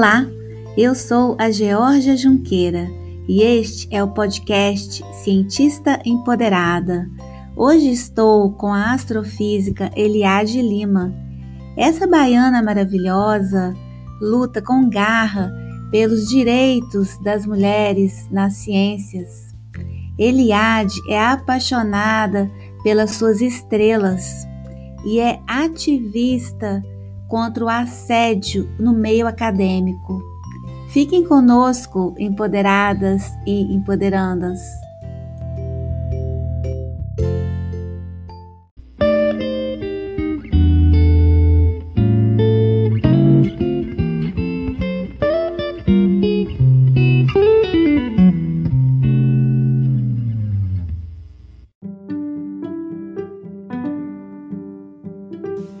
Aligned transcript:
Olá, 0.00 0.26
eu 0.78 0.94
sou 0.94 1.36
a 1.38 1.50
Georgia 1.50 2.16
Junqueira 2.16 2.88
e 3.28 3.42
este 3.42 3.86
é 3.94 4.02
o 4.02 4.08
podcast 4.08 5.04
Cientista 5.22 6.00
Empoderada. 6.06 7.06
Hoje 7.54 7.90
estou 7.90 8.50
com 8.54 8.72
a 8.72 8.94
astrofísica 8.94 9.90
Eliade 9.94 10.62
Lima. 10.62 11.14
Essa 11.76 12.06
baiana 12.06 12.62
maravilhosa 12.62 13.74
luta 14.22 14.62
com 14.62 14.88
garra 14.88 15.52
pelos 15.90 16.30
direitos 16.30 17.18
das 17.22 17.44
mulheres 17.44 18.26
nas 18.30 18.54
ciências. 18.54 19.54
Eliade 20.18 20.94
é 21.10 21.22
apaixonada 21.22 22.50
pelas 22.82 23.10
suas 23.10 23.42
estrelas 23.42 24.46
e 25.04 25.20
é 25.20 25.38
ativista 25.46 26.82
contra 27.30 27.64
o 27.64 27.68
assédio 27.68 28.68
no 28.78 28.92
meio 28.92 29.26
acadêmico. 29.26 30.20
Fiquem 30.92 31.24
conosco, 31.24 32.12
empoderadas 32.18 33.32
e 33.46 33.72
empoderandas. 33.72 34.60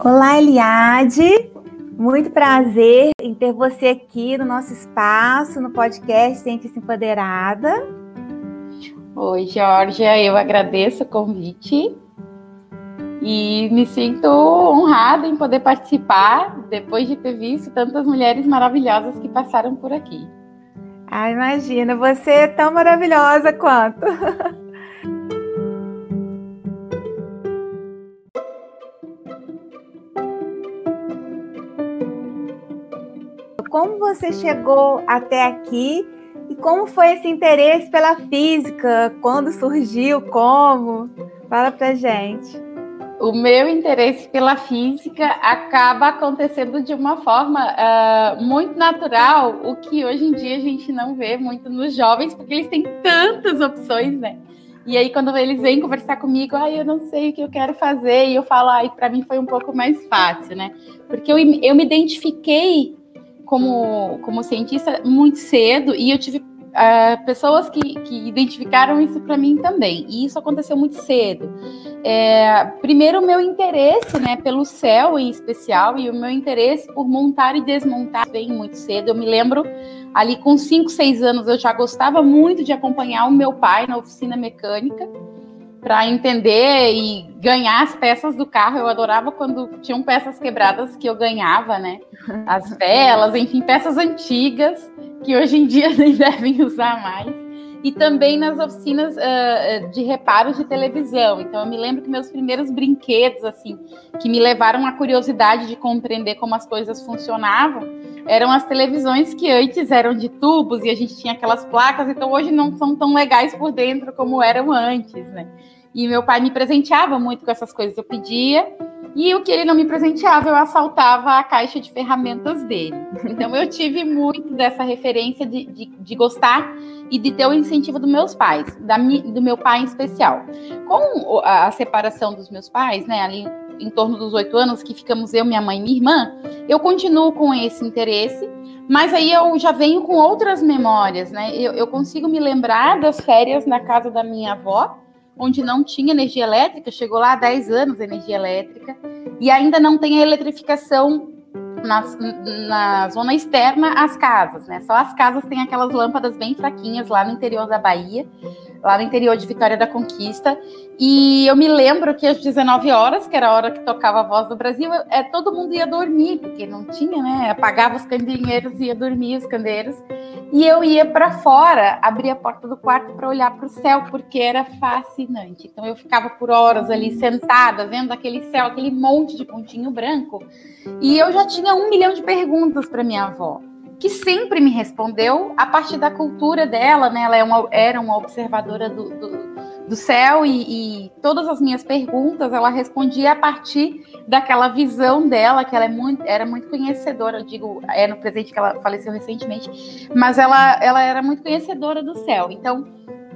Olá, 0.02 0.38
Eliade. 0.38 1.39
Muito 2.00 2.30
prazer 2.30 3.10
em 3.20 3.34
ter 3.34 3.52
você 3.52 3.88
aqui 3.88 4.38
no 4.38 4.46
nosso 4.46 4.72
espaço, 4.72 5.60
no 5.60 5.68
podcast 5.68 6.42
Cientista 6.42 6.78
Empoderada. 6.78 7.86
Oi, 9.14 9.44
Georgia, 9.44 10.18
eu 10.18 10.34
agradeço 10.34 11.02
o 11.02 11.06
convite 11.06 11.94
e 13.20 13.68
me 13.70 13.84
sinto 13.84 14.26
honrada 14.26 15.26
em 15.26 15.36
poder 15.36 15.60
participar 15.60 16.58
depois 16.70 17.06
de 17.06 17.16
ter 17.16 17.34
visto 17.34 17.70
tantas 17.70 18.06
mulheres 18.06 18.46
maravilhosas 18.46 19.18
que 19.18 19.28
passaram 19.28 19.76
por 19.76 19.92
aqui. 19.92 20.26
Ah, 21.06 21.30
imagina, 21.30 21.94
você 21.94 22.30
é 22.30 22.46
tão 22.46 22.72
maravilhosa 22.72 23.52
quanto. 23.52 24.06
como 33.70 33.98
você 33.98 34.32
chegou 34.32 35.02
até 35.06 35.44
aqui 35.46 36.06
e 36.50 36.56
como 36.56 36.86
foi 36.88 37.12
esse 37.12 37.28
interesse 37.28 37.88
pela 37.88 38.16
física? 38.16 39.14
Quando 39.22 39.52
surgiu? 39.52 40.20
Como? 40.20 41.08
Fala 41.48 41.70
pra 41.70 41.94
gente. 41.94 42.60
O 43.20 43.32
meu 43.32 43.68
interesse 43.68 44.28
pela 44.28 44.56
física 44.56 45.24
acaba 45.24 46.08
acontecendo 46.08 46.82
de 46.82 46.92
uma 46.94 47.18
forma 47.18 47.60
uh, 47.60 48.42
muito 48.42 48.76
natural, 48.76 49.60
o 49.62 49.76
que 49.76 50.04
hoje 50.04 50.24
em 50.24 50.32
dia 50.32 50.56
a 50.56 50.60
gente 50.60 50.90
não 50.90 51.14
vê 51.14 51.36
muito 51.36 51.68
nos 51.68 51.94
jovens, 51.94 52.34
porque 52.34 52.54
eles 52.54 52.68
têm 52.68 52.82
tantas 53.02 53.60
opções, 53.60 54.18
né? 54.18 54.38
E 54.86 54.96
aí, 54.96 55.10
quando 55.10 55.36
eles 55.36 55.60
vêm 55.60 55.78
conversar 55.78 56.16
comigo, 56.16 56.56
ah, 56.56 56.70
eu 56.70 56.82
não 56.82 56.98
sei 57.10 57.28
o 57.28 57.32
que 57.34 57.42
eu 57.42 57.50
quero 57.50 57.74
fazer, 57.74 58.28
e 58.28 58.34
eu 58.34 58.42
falo, 58.42 58.70
ah, 58.70 58.88
para 58.88 59.10
mim 59.10 59.22
foi 59.22 59.38
um 59.38 59.44
pouco 59.44 59.76
mais 59.76 60.02
fácil, 60.06 60.56
né? 60.56 60.72
Porque 61.06 61.30
eu, 61.30 61.36
eu 61.38 61.74
me 61.74 61.84
identifiquei 61.84 62.96
como, 63.50 64.20
como 64.20 64.44
cientista 64.44 65.02
muito 65.04 65.36
cedo 65.36 65.92
e 65.92 66.12
eu 66.12 66.18
tive 66.18 66.38
uh, 66.38 67.26
pessoas 67.26 67.68
que, 67.68 67.80
que 67.80 68.28
identificaram 68.28 69.00
isso 69.00 69.20
para 69.22 69.36
mim 69.36 69.56
também. 69.56 70.06
E 70.08 70.24
isso 70.24 70.38
aconteceu 70.38 70.76
muito 70.76 70.94
cedo. 71.02 71.52
É, 72.04 72.64
primeiro, 72.80 73.18
o 73.18 73.26
meu 73.26 73.40
interesse 73.40 74.20
né, 74.20 74.36
pelo 74.36 74.64
céu 74.64 75.18
em 75.18 75.28
especial 75.28 75.98
e 75.98 76.08
o 76.08 76.14
meu 76.14 76.30
interesse 76.30 76.86
por 76.94 77.08
montar 77.08 77.56
e 77.56 77.60
desmontar 77.60 78.30
vem 78.30 78.52
muito 78.52 78.76
cedo. 78.76 79.08
Eu 79.08 79.16
me 79.16 79.26
lembro 79.26 79.64
ali 80.14 80.36
com 80.36 80.56
5, 80.56 80.88
6 80.88 81.20
anos 81.20 81.48
eu 81.48 81.58
já 81.58 81.72
gostava 81.72 82.22
muito 82.22 82.62
de 82.62 82.72
acompanhar 82.72 83.26
o 83.26 83.32
meu 83.32 83.52
pai 83.52 83.88
na 83.88 83.96
oficina 83.96 84.36
mecânica 84.36 85.08
para 85.80 86.06
entender 86.06 86.92
e 86.92 87.22
ganhar 87.40 87.82
as 87.82 87.96
peças 87.96 88.36
do 88.36 88.46
carro. 88.46 88.78
Eu 88.78 88.86
adorava 88.86 89.32
quando 89.32 89.78
tinham 89.80 90.02
peças 90.02 90.38
quebradas 90.38 90.96
que 90.96 91.08
eu 91.08 91.14
ganhava, 91.14 91.78
né? 91.78 92.00
As 92.46 92.70
velas, 92.76 93.34
enfim, 93.34 93.62
peças 93.62 93.96
antigas 93.96 94.90
que 95.24 95.36
hoje 95.36 95.56
em 95.56 95.66
dia 95.66 95.90
nem 95.96 96.14
devem 96.14 96.62
usar 96.62 97.02
mais. 97.02 97.34
E 97.82 97.92
também 97.92 98.38
nas 98.38 98.58
oficinas 98.58 99.16
uh, 99.16 99.90
de 99.90 100.02
reparos 100.02 100.58
de 100.58 100.64
televisão. 100.64 101.40
Então, 101.40 101.60
eu 101.60 101.66
me 101.66 101.78
lembro 101.78 102.02
que 102.02 102.10
meus 102.10 102.30
primeiros 102.30 102.70
brinquedos, 102.70 103.42
assim, 103.42 103.78
que 104.20 104.28
me 104.28 104.38
levaram 104.38 104.84
à 104.84 104.92
curiosidade 104.92 105.66
de 105.66 105.76
compreender 105.76 106.34
como 106.34 106.54
as 106.54 106.66
coisas 106.66 107.02
funcionavam, 107.02 107.88
eram 108.30 108.48
as 108.52 108.64
televisões 108.64 109.34
que 109.34 109.50
antes 109.50 109.90
eram 109.90 110.14
de 110.14 110.28
tubos 110.28 110.84
e 110.84 110.88
a 110.88 110.94
gente 110.94 111.16
tinha 111.16 111.32
aquelas 111.32 111.64
placas, 111.64 112.08
então 112.08 112.30
hoje 112.30 112.52
não 112.52 112.76
são 112.76 112.94
tão 112.94 113.12
legais 113.12 113.52
por 113.56 113.72
dentro 113.72 114.12
como 114.12 114.40
eram 114.40 114.70
antes, 114.70 115.26
né? 115.32 115.48
E 115.92 116.06
meu 116.06 116.22
pai 116.22 116.40
me 116.40 116.52
presenteava 116.52 117.18
muito 117.18 117.44
com 117.44 117.50
essas 117.50 117.72
coisas, 117.72 117.98
eu 117.98 118.04
pedia, 118.04 118.72
e 119.16 119.34
o 119.34 119.42
que 119.42 119.50
ele 119.50 119.64
não 119.64 119.74
me 119.74 119.84
presenteava, 119.84 120.48
eu 120.48 120.54
assaltava 120.54 121.38
a 121.40 121.42
caixa 121.42 121.80
de 121.80 121.90
ferramentas 121.90 122.62
dele. 122.62 122.94
Então 123.28 123.54
eu 123.56 123.68
tive 123.68 124.04
muito 124.04 124.54
dessa 124.54 124.84
referência 124.84 125.44
de, 125.44 125.66
de, 125.66 125.86
de 125.86 126.14
gostar 126.14 126.72
e 127.10 127.18
de 127.18 127.32
ter 127.32 127.46
o 127.48 127.52
incentivo 127.52 127.98
dos 127.98 128.08
meus 128.08 128.32
pais, 128.32 128.76
da, 128.82 128.96
do 128.96 129.42
meu 129.42 129.58
pai 129.58 129.80
em 129.80 129.84
especial. 129.84 130.44
Com 130.86 131.40
a 131.42 131.68
separação 131.72 132.32
dos 132.32 132.48
meus 132.48 132.68
pais, 132.68 133.04
né, 133.08 133.22
ali 133.22 133.44
em 133.80 133.90
torno 133.90 134.18
dos 134.18 134.34
oito 134.34 134.56
anos, 134.56 134.82
que 134.82 134.94
ficamos 134.94 135.32
eu, 135.34 135.44
minha 135.44 135.60
mãe 135.60 135.78
e 135.78 135.82
minha 135.82 135.96
irmã, 135.96 136.32
eu 136.68 136.78
continuo 136.78 137.32
com 137.32 137.52
esse 137.54 137.84
interesse, 137.84 138.48
mas 138.88 139.14
aí 139.14 139.32
eu 139.32 139.58
já 139.58 139.72
venho 139.72 140.02
com 140.02 140.14
outras 140.14 140.62
memórias, 140.62 141.30
né? 141.30 141.56
Eu, 141.56 141.72
eu 141.72 141.86
consigo 141.86 142.28
me 142.28 142.38
lembrar 142.40 143.00
das 143.00 143.20
férias 143.20 143.66
na 143.66 143.80
casa 143.80 144.10
da 144.10 144.22
minha 144.22 144.52
avó, 144.52 144.98
onde 145.38 145.62
não 145.62 145.82
tinha 145.82 146.12
energia 146.12 146.44
elétrica, 146.44 146.90
chegou 146.90 147.18
lá 147.18 147.32
há 147.32 147.36
10 147.36 147.70
anos 147.70 148.00
energia 148.00 148.36
elétrica, 148.36 148.96
e 149.40 149.50
ainda 149.50 149.80
não 149.80 149.96
tem 149.96 150.18
a 150.18 150.22
eletrificação 150.22 151.39
na, 151.82 152.02
na 152.68 153.08
zona 153.08 153.34
externa 153.34 154.04
às 154.04 154.16
casas, 154.16 154.66
né? 154.66 154.80
Só 154.80 154.92
as 154.94 155.12
casas 155.14 155.44
têm 155.44 155.60
aquelas 155.62 155.92
lâmpadas 155.92 156.36
bem 156.36 156.54
fraquinhas 156.54 157.08
lá 157.08 157.24
no 157.24 157.32
interior 157.32 157.66
da 157.66 157.78
Bahia, 157.78 158.26
lá 158.82 158.96
no 158.98 159.04
interior 159.04 159.36
de 159.36 159.46
Vitória 159.46 159.76
da 159.76 159.86
Conquista. 159.86 160.58
E 160.98 161.46
eu 161.46 161.56
me 161.56 161.66
lembro 161.66 162.14
que 162.14 162.26
às 162.26 162.42
19 162.42 162.90
horas, 162.90 163.26
que 163.26 163.34
era 163.34 163.48
a 163.48 163.54
hora 163.54 163.70
que 163.70 163.80
tocava 163.80 164.20
a 164.20 164.22
voz 164.22 164.48
do 164.48 164.56
Brasil, 164.56 164.90
é, 165.08 165.22
todo 165.22 165.50
mundo 165.50 165.74
ia 165.74 165.86
dormir, 165.86 166.38
porque 166.38 166.66
não 166.66 166.84
tinha, 166.84 167.22
né? 167.22 167.50
Apagava 167.50 167.96
os 167.96 168.04
candeeiros 168.04 168.78
ia 168.78 168.94
dormir 168.94 169.38
os 169.38 169.46
candeeiros. 169.46 169.96
E 170.52 170.66
eu 170.66 170.84
ia 170.84 171.06
para 171.06 171.30
fora, 171.38 171.98
abria 172.02 172.32
a 172.32 172.36
porta 172.36 172.68
do 172.68 172.76
quarto 172.76 173.14
para 173.14 173.28
olhar 173.28 173.50
para 173.56 173.66
o 173.66 173.68
céu, 173.70 174.04
porque 174.10 174.40
era 174.40 174.64
fascinante. 174.64 175.68
Então 175.68 175.86
eu 175.86 175.96
ficava 175.96 176.28
por 176.28 176.50
horas 176.50 176.90
ali 176.90 177.12
sentada, 177.12 177.86
vendo 177.86 178.12
aquele 178.12 178.42
céu, 178.50 178.66
aquele 178.66 178.90
monte 178.90 179.36
de 179.36 179.44
pontinho 179.44 179.90
branco. 179.90 180.44
E 181.00 181.18
eu 181.18 181.32
já 181.32 181.46
tinha 181.46 181.69
um 181.74 181.90
milhão 181.90 182.12
de 182.12 182.22
perguntas 182.22 182.88
para 182.88 183.02
minha 183.04 183.24
avó 183.24 183.60
que 184.00 184.08
sempre 184.08 184.60
me 184.60 184.70
respondeu 184.70 185.52
a 185.58 185.66
partir 185.66 185.98
da 185.98 186.10
cultura 186.10 186.66
dela, 186.66 187.10
né? 187.10 187.20
Ela 187.20 187.36
é 187.36 187.44
uma, 187.44 187.68
era 187.70 188.00
uma 188.00 188.16
observadora 188.16 188.88
do, 188.88 189.10
do, 189.10 189.86
do 189.86 189.94
céu 189.94 190.44
e, 190.46 191.04
e, 191.04 191.12
todas 191.20 191.46
as 191.46 191.60
minhas 191.60 191.84
perguntas 191.84 192.50
ela 192.50 192.70
respondia 192.70 193.32
a 193.32 193.36
partir 193.36 194.02
daquela 194.26 194.68
visão 194.68 195.28
dela, 195.28 195.66
que 195.66 195.76
ela 195.76 195.84
é 195.84 195.88
muito, 195.88 196.22
era 196.24 196.46
muito 196.46 196.68
conhecedora, 196.70 197.40
eu 197.40 197.44
digo, 197.44 197.82
é 197.90 198.06
no 198.06 198.16
presente 198.16 198.52
que 198.54 198.58
ela 198.58 198.80
faleceu 198.80 199.12
recentemente, 199.12 200.08
mas 200.16 200.38
ela, 200.38 200.82
ela 200.82 201.02
era 201.02 201.22
muito 201.22 201.42
conhecedora 201.42 202.02
do 202.02 202.14
céu. 202.24 202.50
Então, 202.50 202.88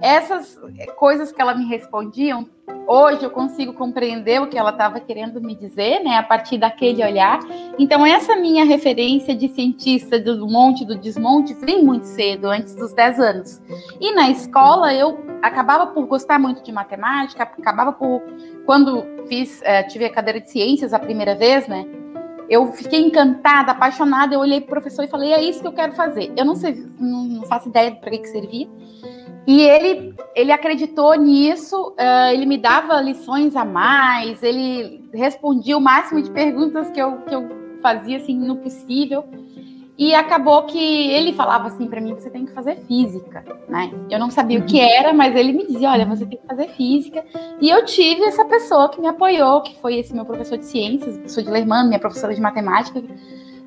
essas 0.04 0.60
coisas 0.96 1.32
que 1.32 1.40
ela 1.40 1.54
me 1.54 1.64
respondiam, 1.64 2.46
hoje 2.86 3.24
eu 3.24 3.30
consigo 3.30 3.72
compreender 3.72 4.38
o 4.38 4.46
que 4.46 4.58
ela 4.58 4.68
estava 4.68 5.00
querendo 5.00 5.40
me 5.40 5.54
dizer, 5.54 6.04
né, 6.04 6.18
a 6.18 6.22
partir 6.22 6.58
daquele 6.58 7.02
olhar. 7.02 7.40
Então, 7.78 8.04
essa 8.04 8.36
minha 8.36 8.66
referência 8.66 9.34
de 9.34 9.48
cientista 9.48 10.20
do 10.20 10.46
monte, 10.46 10.84
do 10.84 10.94
desmonte, 10.94 11.54
vem 11.54 11.82
muito 11.82 12.04
cedo, 12.04 12.48
antes 12.48 12.74
dos 12.74 12.92
10 12.92 13.18
anos. 13.18 13.62
E 13.98 14.14
na 14.14 14.28
escola, 14.28 14.92
eu 14.92 15.24
acabava 15.40 15.86
por 15.86 16.06
gostar 16.06 16.38
muito 16.38 16.62
de 16.62 16.70
matemática, 16.70 17.42
acabava 17.42 17.90
por, 17.90 18.22
quando 18.66 19.06
fiz, 19.26 19.62
é, 19.62 19.84
tive 19.84 20.04
a 20.04 20.12
cadeira 20.12 20.38
de 20.38 20.50
ciências 20.50 20.92
a 20.92 20.98
primeira 20.98 21.34
vez, 21.34 21.66
né, 21.66 21.86
eu 22.46 22.70
fiquei 22.72 23.00
encantada, 23.00 23.72
apaixonada. 23.72 24.34
Eu 24.34 24.40
olhei 24.40 24.60
para 24.60 24.66
o 24.66 24.82
professor 24.82 25.02
e 25.02 25.08
falei: 25.08 25.32
é 25.32 25.42
isso 25.42 25.62
que 25.62 25.66
eu 25.66 25.72
quero 25.72 25.92
fazer. 25.94 26.30
Eu 26.36 26.44
não 26.44 26.54
sei, 26.54 26.86
não, 27.00 27.42
faço 27.46 27.70
ideia 27.70 27.92
para 27.92 28.10
que, 28.10 28.18
que 28.18 28.28
servia. 28.28 28.68
E 29.46 29.60
ele, 29.62 30.14
ele 30.34 30.52
acreditou 30.52 31.14
nisso, 31.16 31.94
uh, 31.98 32.32
ele 32.32 32.46
me 32.46 32.56
dava 32.56 33.00
lições 33.00 33.54
a 33.54 33.64
mais, 33.64 34.42
ele 34.42 35.08
respondia 35.12 35.76
o 35.76 35.80
máximo 35.80 36.22
de 36.22 36.30
perguntas 36.30 36.90
que 36.90 37.00
eu, 37.00 37.18
que 37.18 37.34
eu 37.34 37.48
fazia 37.82 38.16
assim, 38.16 38.38
no 38.38 38.56
possível. 38.56 39.24
E 39.96 40.12
acabou 40.12 40.64
que 40.64 40.78
ele 40.78 41.32
falava 41.34 41.68
assim 41.68 41.86
para 41.86 42.00
mim: 42.00 42.14
você 42.14 42.28
tem 42.28 42.44
que 42.44 42.52
fazer 42.52 42.76
física, 42.86 43.44
né? 43.68 43.92
Eu 44.10 44.18
não 44.18 44.28
sabia 44.28 44.58
o 44.58 44.64
que 44.64 44.80
era, 44.80 45.12
mas 45.12 45.36
ele 45.36 45.52
me 45.52 45.66
dizia: 45.66 45.90
olha, 45.90 46.04
você 46.04 46.26
tem 46.26 46.38
que 46.38 46.46
fazer 46.46 46.68
física. 46.70 47.24
E 47.60 47.70
eu 47.70 47.84
tive 47.84 48.24
essa 48.24 48.44
pessoa 48.44 48.88
que 48.88 49.00
me 49.00 49.06
apoiou, 49.06 49.62
que 49.62 49.78
foi 49.80 49.96
esse 49.96 50.12
meu 50.12 50.24
professor 50.24 50.58
de 50.58 50.64
ciências, 50.64 51.16
professor 51.16 51.44
de 51.44 51.50
Lerman, 51.50 51.86
minha 51.86 52.00
professora 52.00 52.34
de 52.34 52.40
matemática, 52.40 53.00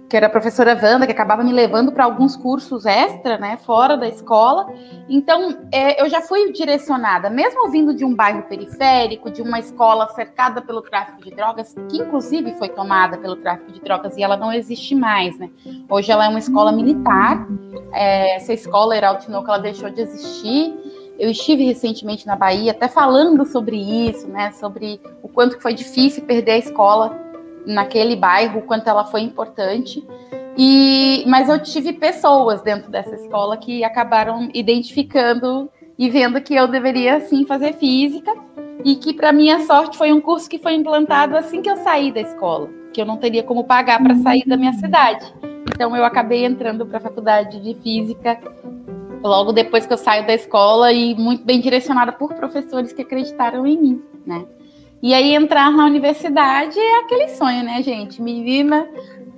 que 0.09 0.15
era 0.15 0.27
a 0.27 0.30
professora 0.30 0.80
Wanda, 0.81 1.06
que 1.06 1.12
acabava 1.12 1.44
me 1.44 1.51
levando 1.51 1.92
para 1.92 2.06
alguns 2.06 2.36
cursos 2.36 2.86
extra, 2.86 3.38
né, 3.38 3.57
fora 3.57 3.98
da 3.98 4.07
escola. 4.07 4.71
Então, 5.09 5.57
é, 5.71 6.01
eu 6.01 6.09
já 6.09 6.21
fui 6.21 6.51
direcionada, 6.54 7.30
mesmo 7.30 7.69
vindo 7.69 7.94
de 7.94 8.06
um 8.06 8.15
bairro 8.15 8.44
periférico, 8.44 9.30
de 9.30 9.42
uma 9.42 9.59
escola 9.59 10.07
cercada 10.09 10.62
pelo 10.62 10.81
tráfico 10.81 11.21
de 11.21 11.31
drogas, 11.31 11.75
que 11.89 11.98
inclusive 11.98 12.54
foi 12.54 12.69
tomada 12.69 13.18
pelo 13.18 13.36
tráfico 13.36 13.71
de 13.71 13.81
drogas 13.81 14.15
e 14.18 14.24
ela 14.24 14.38
não 14.38 14.51
existe 14.51 14.95
mais, 14.95 15.38
né? 15.38 15.50
Hoje 15.89 16.12
ela 16.12 16.25
é 16.25 16.30
uma 16.30 16.39
escola 16.39 16.71
militar. 16.71 17.45
É, 17.94 18.36
essa 18.36 18.53
escola, 18.53 18.95
Heraltinoco, 18.95 19.48
ela 19.50 19.60
deixou 19.60 19.89
de 19.89 20.01
existir. 20.01 20.74
Eu 21.19 21.31
estive 21.31 21.65
recentemente 21.65 22.27
na 22.27 22.36
Bahia, 22.36 22.71
até 22.71 22.88
falando 22.88 23.44
sobre 23.44 23.75
isso, 23.75 24.27
né, 24.27 24.51
sobre 24.51 25.01
o 25.24 25.27
quanto 25.27 25.60
foi 25.60 25.74
difícil 25.74 26.24
perder 26.24 26.51
a 26.51 26.57
escola 26.60 27.26
naquele 27.67 28.15
bairro, 28.15 28.61
quanto 28.61 28.87
ela 28.87 29.05
foi 29.05 29.21
importante. 29.21 30.03
E, 30.57 31.23
mas 31.27 31.49
eu 31.49 31.61
tive 31.61 31.93
pessoas 31.93 32.61
dentro 32.61 32.89
dessa 32.89 33.13
escola 33.13 33.57
que 33.57 33.83
acabaram 33.83 34.49
identificando 34.53 35.69
e 35.99 36.09
vendo 36.09 36.41
que 36.41 36.55
eu 36.55 36.67
deveria 36.67 37.19
sim 37.21 37.45
fazer 37.45 37.73
física 37.73 38.33
e 38.83 38.95
que 38.95 39.13
para 39.13 39.31
minha 39.31 39.59
sorte 39.65 39.97
foi 39.97 40.11
um 40.11 40.21
curso 40.21 40.49
que 40.49 40.57
foi 40.57 40.73
implantado 40.73 41.35
assim 41.35 41.61
que 41.61 41.69
eu 41.69 41.77
saí 41.77 42.11
da 42.11 42.21
escola, 42.21 42.69
que 42.91 43.01
eu 43.01 43.05
não 43.05 43.17
teria 43.17 43.43
como 43.43 43.65
pagar 43.65 44.01
para 44.01 44.15
sair 44.15 44.45
da 44.47 44.57
minha 44.57 44.73
cidade. 44.73 45.31
Então 45.73 45.95
eu 45.95 46.03
acabei 46.03 46.45
entrando 46.45 46.85
para 46.85 46.97
a 46.97 47.01
faculdade 47.01 47.59
de 47.61 47.75
física 47.81 48.39
logo 49.23 49.51
depois 49.51 49.85
que 49.85 49.93
eu 49.93 49.97
saio 49.97 50.25
da 50.25 50.33
escola 50.33 50.91
e 50.91 51.13
muito 51.15 51.43
bem 51.43 51.59
direcionada 51.59 52.11
por 52.11 52.33
professores 52.33 52.93
que 52.93 53.01
acreditaram 53.01 53.65
em 53.67 53.79
mim, 53.79 54.03
né? 54.25 54.45
E 55.01 55.13
aí 55.13 55.35
entrar 55.35 55.71
na 55.71 55.85
universidade 55.85 56.79
é 56.79 56.99
aquele 56.99 57.27
sonho, 57.29 57.63
né, 57.63 57.81
gente? 57.83 58.21
Menina 58.21 58.88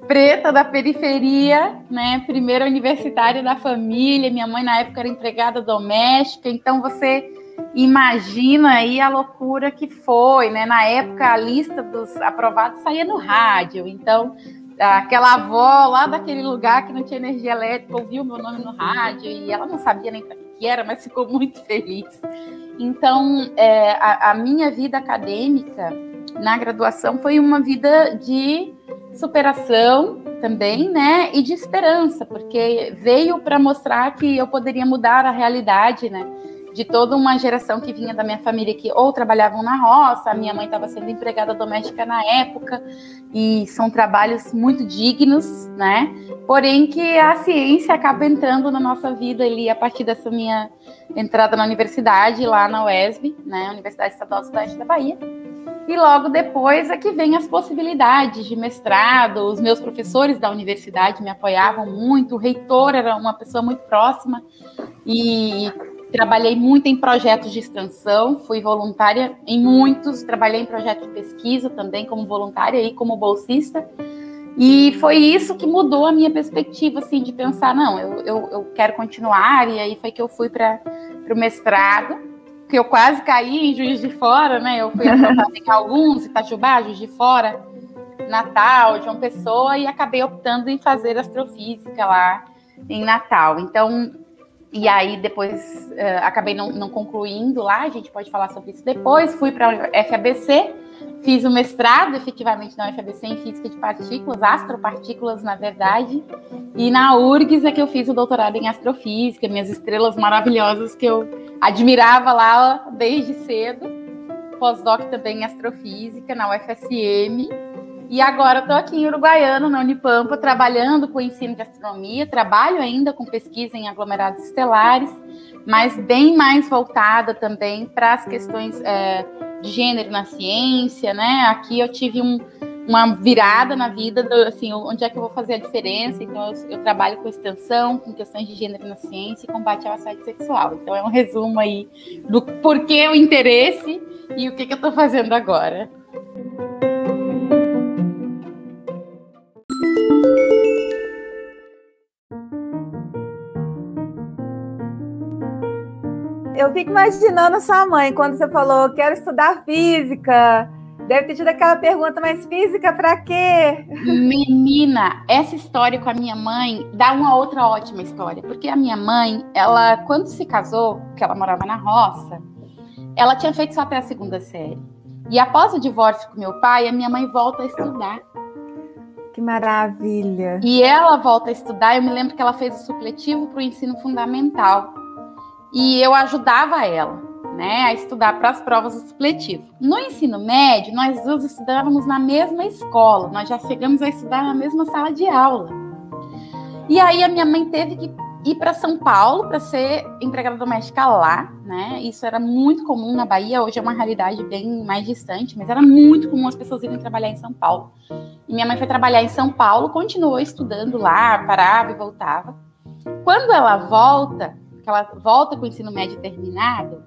preta 0.08 0.52
da 0.52 0.66
periferia, 0.66 1.78
né? 1.88 2.24
Primeira 2.26 2.66
universitária 2.66 3.44
da 3.44 3.56
família. 3.56 4.32
Minha 4.32 4.48
mãe 4.48 4.64
na 4.64 4.80
época 4.80 5.02
era 5.02 5.10
empregada 5.10 5.62
doméstica, 5.62 6.50
então 6.50 6.82
você 6.82 7.32
imagina 7.76 8.72
aí 8.72 9.00
a 9.00 9.08
loucura 9.08 9.70
que 9.70 9.88
foi, 9.88 10.50
né? 10.50 10.66
Na 10.66 10.84
época 10.86 11.32
a 11.32 11.38
lista 11.38 11.84
dos 11.84 12.18
aprovados 12.18 12.82
saía 12.82 13.06
no 13.06 13.18
rádio, 13.18 13.88
então 13.88 14.36
aquela 14.80 15.36
avó 15.36 15.88
lá 15.88 16.08
daquele 16.08 16.42
lugar 16.42 16.88
que 16.88 16.94
não 16.94 17.04
tinha 17.04 17.20
energia 17.20 17.52
elétrica 17.52 17.96
ouviu 17.96 18.24
meu 18.24 18.38
nome 18.38 18.64
no 18.64 18.72
rádio 18.72 19.30
e 19.30 19.52
ela 19.52 19.68
não 19.68 19.78
sabia 19.78 20.10
nem 20.10 20.24
para 20.24 20.49
que 20.60 20.68
era, 20.68 20.84
mas 20.84 21.04
ficou 21.04 21.28
muito 21.28 21.64
feliz. 21.64 22.22
Então, 22.78 23.50
é, 23.56 23.92
a, 23.94 24.32
a 24.32 24.34
minha 24.34 24.70
vida 24.70 24.98
acadêmica 24.98 25.90
na 26.40 26.58
graduação 26.58 27.18
foi 27.18 27.40
uma 27.40 27.62
vida 27.62 28.16
de 28.16 28.74
superação 29.14 30.22
também, 30.42 30.90
né, 30.90 31.32
e 31.34 31.42
de 31.42 31.54
esperança, 31.54 32.26
porque 32.26 32.94
veio 33.02 33.40
para 33.40 33.60
mostrar 33.60 34.16
que 34.16 34.38
eu 34.38 34.48
poderia 34.48 34.86
mudar 34.86 35.26
a 35.26 35.32
realidade, 35.32 36.10
né, 36.10 36.26
de 36.80 36.86
toda 36.86 37.14
uma 37.14 37.38
geração 37.38 37.82
que 37.82 37.92
vinha 37.92 38.14
da 38.14 38.24
minha 38.24 38.38
família 38.38 38.74
que 38.74 38.90
ou 38.94 39.12
trabalhavam 39.12 39.62
na 39.62 39.76
roça, 39.76 40.34
minha 40.34 40.54
mãe 40.54 40.64
estava 40.64 40.88
sendo 40.88 41.10
empregada 41.10 41.54
doméstica 41.54 42.06
na 42.06 42.24
época, 42.24 42.82
e 43.34 43.68
são 43.68 43.90
trabalhos 43.90 44.54
muito 44.54 44.86
dignos, 44.86 45.68
né? 45.76 46.10
Porém 46.48 46.88
que 46.88 47.20
a 47.20 47.36
ciência 47.36 47.94
acaba 47.94 48.26
entrando 48.26 48.72
na 48.72 48.80
nossa 48.80 49.14
vida 49.14 49.44
ali 49.44 49.70
a 49.70 49.76
partir 49.76 50.06
dessa 50.06 50.32
minha 50.32 50.70
entrada 51.18 51.58
na 51.58 51.66
universidade 51.66 52.46
lá 52.46 52.70
na 52.70 52.86
UESB, 52.86 53.36
né, 53.46 53.72
Universidade 53.72 54.14
Estadual 54.14 54.40
do 54.40 54.48
Sudeste 54.48 54.78
da 54.78 54.86
Bahia. 54.86 55.18
E 55.86 55.98
logo 55.98 56.30
depois 56.30 56.90
é 56.90 56.96
que 56.96 57.12
vem 57.12 57.36
as 57.36 57.46
possibilidades 57.46 58.46
de 58.46 58.56
mestrado. 58.56 59.40
Os 59.40 59.60
meus 59.60 59.82
professores 59.82 60.40
da 60.40 60.50
universidade 60.50 61.22
me 61.22 61.30
apoiavam 61.30 61.88
muito, 61.88 62.36
o 62.36 62.38
reitor 62.38 62.96
era 62.96 63.18
uma 63.18 63.34
pessoa 63.34 63.62
muito 63.62 63.80
próxima 63.80 64.42
e 65.06 65.74
Trabalhei 66.12 66.56
muito 66.56 66.88
em 66.88 66.98
projetos 66.98 67.52
de 67.52 67.60
extensão, 67.60 68.40
fui 68.40 68.62
voluntária 68.62 69.38
em 69.46 69.62
muitos, 69.64 70.24
trabalhei 70.24 70.62
em 70.62 70.66
projetos 70.66 71.08
de 71.08 71.14
pesquisa 71.14 71.70
também 71.70 72.06
como 72.06 72.26
voluntária 72.26 72.82
e 72.82 72.94
como 72.94 73.16
bolsista. 73.16 73.88
E 74.58 74.94
foi 75.00 75.18
isso 75.18 75.56
que 75.56 75.68
mudou 75.68 76.06
a 76.06 76.12
minha 76.12 76.32
perspectiva, 76.32 77.00
assim, 77.00 77.22
de 77.22 77.32
pensar, 77.32 77.76
não, 77.76 78.00
eu, 78.00 78.14
eu, 78.26 78.50
eu 78.52 78.66
quero 78.76 78.94
continuar, 78.94 79.70
e 79.70 79.80
aí 79.80 79.98
foi 80.02 80.12
que 80.12 80.22
eu 80.22 80.28
fui 80.28 80.50
para 80.50 80.82
o 81.30 81.38
mestrado, 81.38 82.18
que 82.68 82.78
eu 82.78 82.84
quase 82.86 83.22
caí 83.22 83.72
em 83.72 83.76
Juiz 83.76 84.02
de 84.02 84.10
Fora, 84.10 84.60
né? 84.60 84.82
Eu 84.82 84.92
fui 84.92 85.06
em 85.06 85.70
alguns, 85.70 86.26
Itajubá, 86.26 86.82
Juiz 86.82 86.98
de 86.98 87.08
Fora, 87.08 87.64
Natal, 88.28 89.02
João 89.02 89.18
Pessoa, 89.18 89.78
e 89.78 89.88
acabei 89.88 90.24
optando 90.24 90.70
em 90.70 90.78
fazer 90.78 91.18
astrofísica 91.18 92.06
lá 92.06 92.46
em 92.90 93.04
Natal. 93.04 93.60
Então, 93.60 94.12
e 94.72 94.88
aí 94.88 95.18
depois 95.18 95.90
uh, 95.92 96.24
acabei 96.24 96.54
não, 96.54 96.72
não, 96.72 96.90
concluindo 96.90 97.64
lá, 97.64 97.82
a 97.82 97.90
gente 97.90 98.12
pode 98.12 98.30
falar 98.30 98.50
sobre 98.50 98.72
isso 98.72 98.86
depois. 98.86 99.34
Fui 99.36 99.52
para 99.52 99.90
a 99.94 100.04
FABC, 100.04 100.74
fiz 101.24 101.44
o 101.44 101.50
mestrado 101.50 102.16
efetivamente 102.16 102.78
na 102.78 102.94
FABC 102.94 103.28
em 103.28 103.38
física 103.38 103.68
de 103.68 103.78
partículas, 103.78 104.42
astropartículas 104.42 105.42
na 105.42 105.56
verdade. 105.56 106.24
E 106.76 106.92
na 106.92 107.16
URGS 107.18 107.66
é 107.66 107.72
que 107.72 107.82
eu 107.82 107.88
fiz 107.88 108.08
o 108.10 108.14
doutorado 108.14 108.58
em 108.58 108.68
astrofísica, 108.68 109.48
minhas 109.48 109.70
estrelas 109.70 110.16
maravilhosas 110.16 110.94
que 110.94 111.06
eu 111.06 111.28
admirava 111.60 112.32
lá 112.32 112.90
desde 112.92 113.34
cedo. 113.46 113.90
Pós-doc 114.60 115.02
também 115.10 115.40
em 115.40 115.46
astrofísica 115.46 116.36
na 116.36 116.54
UFSM. 116.56 117.50
E 118.10 118.22
agora 118.22 118.60
estou 118.60 118.76
aqui 118.76 118.98
em 118.98 119.08
Uruguaiana, 119.08 119.70
na 119.70 119.82
Unipampa, 119.82 120.36
trabalhando 120.36 121.08
com 121.08 121.22
ensino 121.22 121.54
de 121.54 121.62
astronomia, 121.62 122.26
trabalho 122.26 122.82
ainda 122.82 123.14
com 123.14 123.24
pesquisa 123.24 123.78
em 123.78 123.88
aglomerados 123.88 124.46
estelares, 124.46 125.12
mas 125.64 125.96
bem 125.96 126.36
mais 126.36 126.68
voltada 126.68 127.36
também 127.36 127.86
para 127.86 128.14
as 128.14 128.26
questões 128.26 128.82
é, 128.82 129.24
de 129.62 129.70
gênero 129.70 130.10
na 130.10 130.26
ciência, 130.26 131.14
né? 131.14 131.46
Aqui 131.50 131.80
eu 131.80 131.88
tive 131.88 132.20
um, 132.20 132.40
uma 132.88 133.14
virada 133.14 133.76
na 133.76 133.90
vida, 133.90 134.24
do, 134.24 134.34
assim, 134.34 134.74
onde 134.74 135.04
é 135.04 135.10
que 135.10 135.16
eu 135.16 135.22
vou 135.22 135.30
fazer 135.30 135.54
a 135.54 135.60
diferença? 135.60 136.24
Então, 136.24 136.52
eu, 136.52 136.70
eu, 136.72 136.82
trabalho 136.82 137.18
com 137.18 137.30
extensão, 137.30 138.00
com 138.00 138.12
questões 138.12 138.48
de 138.48 138.56
gênero 138.56 138.88
na 138.88 138.96
ciência 138.96 139.46
e 139.46 139.54
combate 139.54 139.88
ao 139.88 139.94
assédio 139.94 140.26
sexual. 140.26 140.80
Então, 140.82 140.96
é 140.96 141.04
um 141.04 141.10
resumo 141.10 141.60
aí 141.60 141.88
do 142.28 142.42
porquê 142.42 143.08
o 143.08 143.14
interesse 143.14 144.02
e 144.36 144.50
o 144.50 144.56
que, 144.56 144.66
que 144.66 144.74
eu 144.74 144.78
estou 144.78 144.92
fazendo 144.92 145.34
agora. 145.34 145.88
Eu 156.60 156.74
fico 156.74 156.92
imaginando 156.92 157.62
sua 157.62 157.86
mãe 157.86 158.14
quando 158.14 158.38
você 158.38 158.50
falou 158.50 158.90
quero 158.90 159.14
estudar 159.14 159.64
física. 159.64 160.70
Deve 161.08 161.28
ter 161.28 161.36
tido 161.36 161.48
aquela 161.48 161.78
pergunta, 161.78 162.20
mas 162.20 162.46
física 162.46 162.92
para 162.92 163.22
quê? 163.22 163.86
Menina, 164.06 165.24
essa 165.28 165.56
história 165.56 166.00
com 166.00 166.10
a 166.10 166.14
minha 166.14 166.36
mãe 166.36 166.88
dá 166.94 167.14
uma 167.14 167.36
outra 167.36 167.66
ótima 167.66 168.04
história, 168.04 168.44
porque 168.44 168.68
a 168.68 168.76
minha 168.76 168.98
mãe, 168.98 169.44
ela 169.56 169.98
quando 170.00 170.28
se 170.28 170.46
casou, 170.46 171.02
que 171.16 171.24
ela 171.24 171.34
morava 171.34 171.66
na 171.66 171.78
roça, 171.78 172.40
ela 173.16 173.36
tinha 173.36 173.54
feito 173.54 173.74
só 173.74 173.82
até 173.82 173.98
a 173.98 174.02
segunda 174.02 174.40
série. 174.40 174.78
E 175.32 175.40
após 175.40 175.74
o 175.74 175.80
divórcio 175.80 176.30
com 176.30 176.40
meu 176.40 176.60
pai, 176.60 176.88
a 176.88 176.92
minha 176.92 177.10
mãe 177.10 177.26
volta 177.32 177.64
a 177.64 177.66
estudar. 177.66 178.20
Que 179.34 179.42
maravilha! 179.42 180.60
E 180.62 180.84
ela 180.84 181.18
volta 181.18 181.50
a 181.50 181.54
estudar. 181.54 181.96
Eu 181.96 182.04
me 182.04 182.12
lembro 182.12 182.36
que 182.36 182.42
ela 182.42 182.54
fez 182.54 182.76
o 182.82 182.86
supletivo 182.86 183.48
para 183.48 183.60
o 183.60 183.62
ensino 183.62 183.98
fundamental 184.02 184.99
e 185.74 186.02
eu 186.02 186.14
ajudava 186.14 186.86
ela, 186.86 187.22
né, 187.56 187.84
a 187.84 187.94
estudar 187.94 188.40
para 188.40 188.50
as 188.50 188.62
provas 188.62 188.96
do 188.96 189.08
supletivo. 189.08 189.64
No 189.80 189.98
ensino 189.98 190.40
médio, 190.40 190.94
nós 190.94 191.24
duas 191.24 191.44
estudávamos 191.44 192.06
na 192.06 192.20
mesma 192.20 192.66
escola, 192.66 193.30
nós 193.30 193.48
já 193.48 193.60
chegamos 193.60 194.02
a 194.02 194.10
estudar 194.10 194.44
na 194.44 194.54
mesma 194.54 194.86
sala 194.86 195.12
de 195.12 195.28
aula. 195.28 195.70
E 196.88 197.00
aí 197.00 197.24
a 197.24 197.28
minha 197.28 197.46
mãe 197.46 197.66
teve 197.66 197.98
que 197.98 198.12
ir 198.46 198.56
para 198.56 198.74
São 198.74 198.98
Paulo 198.98 199.48
para 199.48 199.60
ser 199.60 200.06
empregada 200.22 200.58
doméstica 200.58 201.06
lá, 201.06 201.52
né? 201.66 202.00
Isso 202.02 202.26
era 202.26 202.40
muito 202.40 202.84
comum 202.86 203.16
na 203.16 203.26
Bahia, 203.26 203.62
hoje 203.62 203.78
é 203.78 203.82
uma 203.82 203.94
realidade 203.94 204.44
bem 204.46 204.84
mais 204.84 205.06
distante, 205.06 205.58
mas 205.58 205.70
era 205.70 205.82
muito 205.82 206.30
comum 206.30 206.48
as 206.48 206.56
pessoas 206.56 206.82
irem 206.82 206.98
trabalhar 206.98 207.30
em 207.30 207.36
São 207.36 207.54
Paulo. 207.54 207.92
E 208.48 208.54
minha 208.54 208.66
mãe 208.66 208.78
foi 208.78 208.88
trabalhar 208.88 209.22
em 209.22 209.28
São 209.28 209.52
Paulo, 209.52 209.90
continuou 209.90 210.40
estudando 210.40 210.98
lá, 210.98 211.38
parava 211.46 211.92
e 211.92 211.96
voltava. 211.96 212.56
Quando 213.24 213.52
ela 213.52 213.78
volta, 213.78 214.58
que 214.90 214.96
ela 214.96 215.08
volta 215.22 215.56
com 215.56 215.64
o 215.64 215.68
ensino 215.68 215.92
médio 215.92 216.20
terminado, 216.20 217.04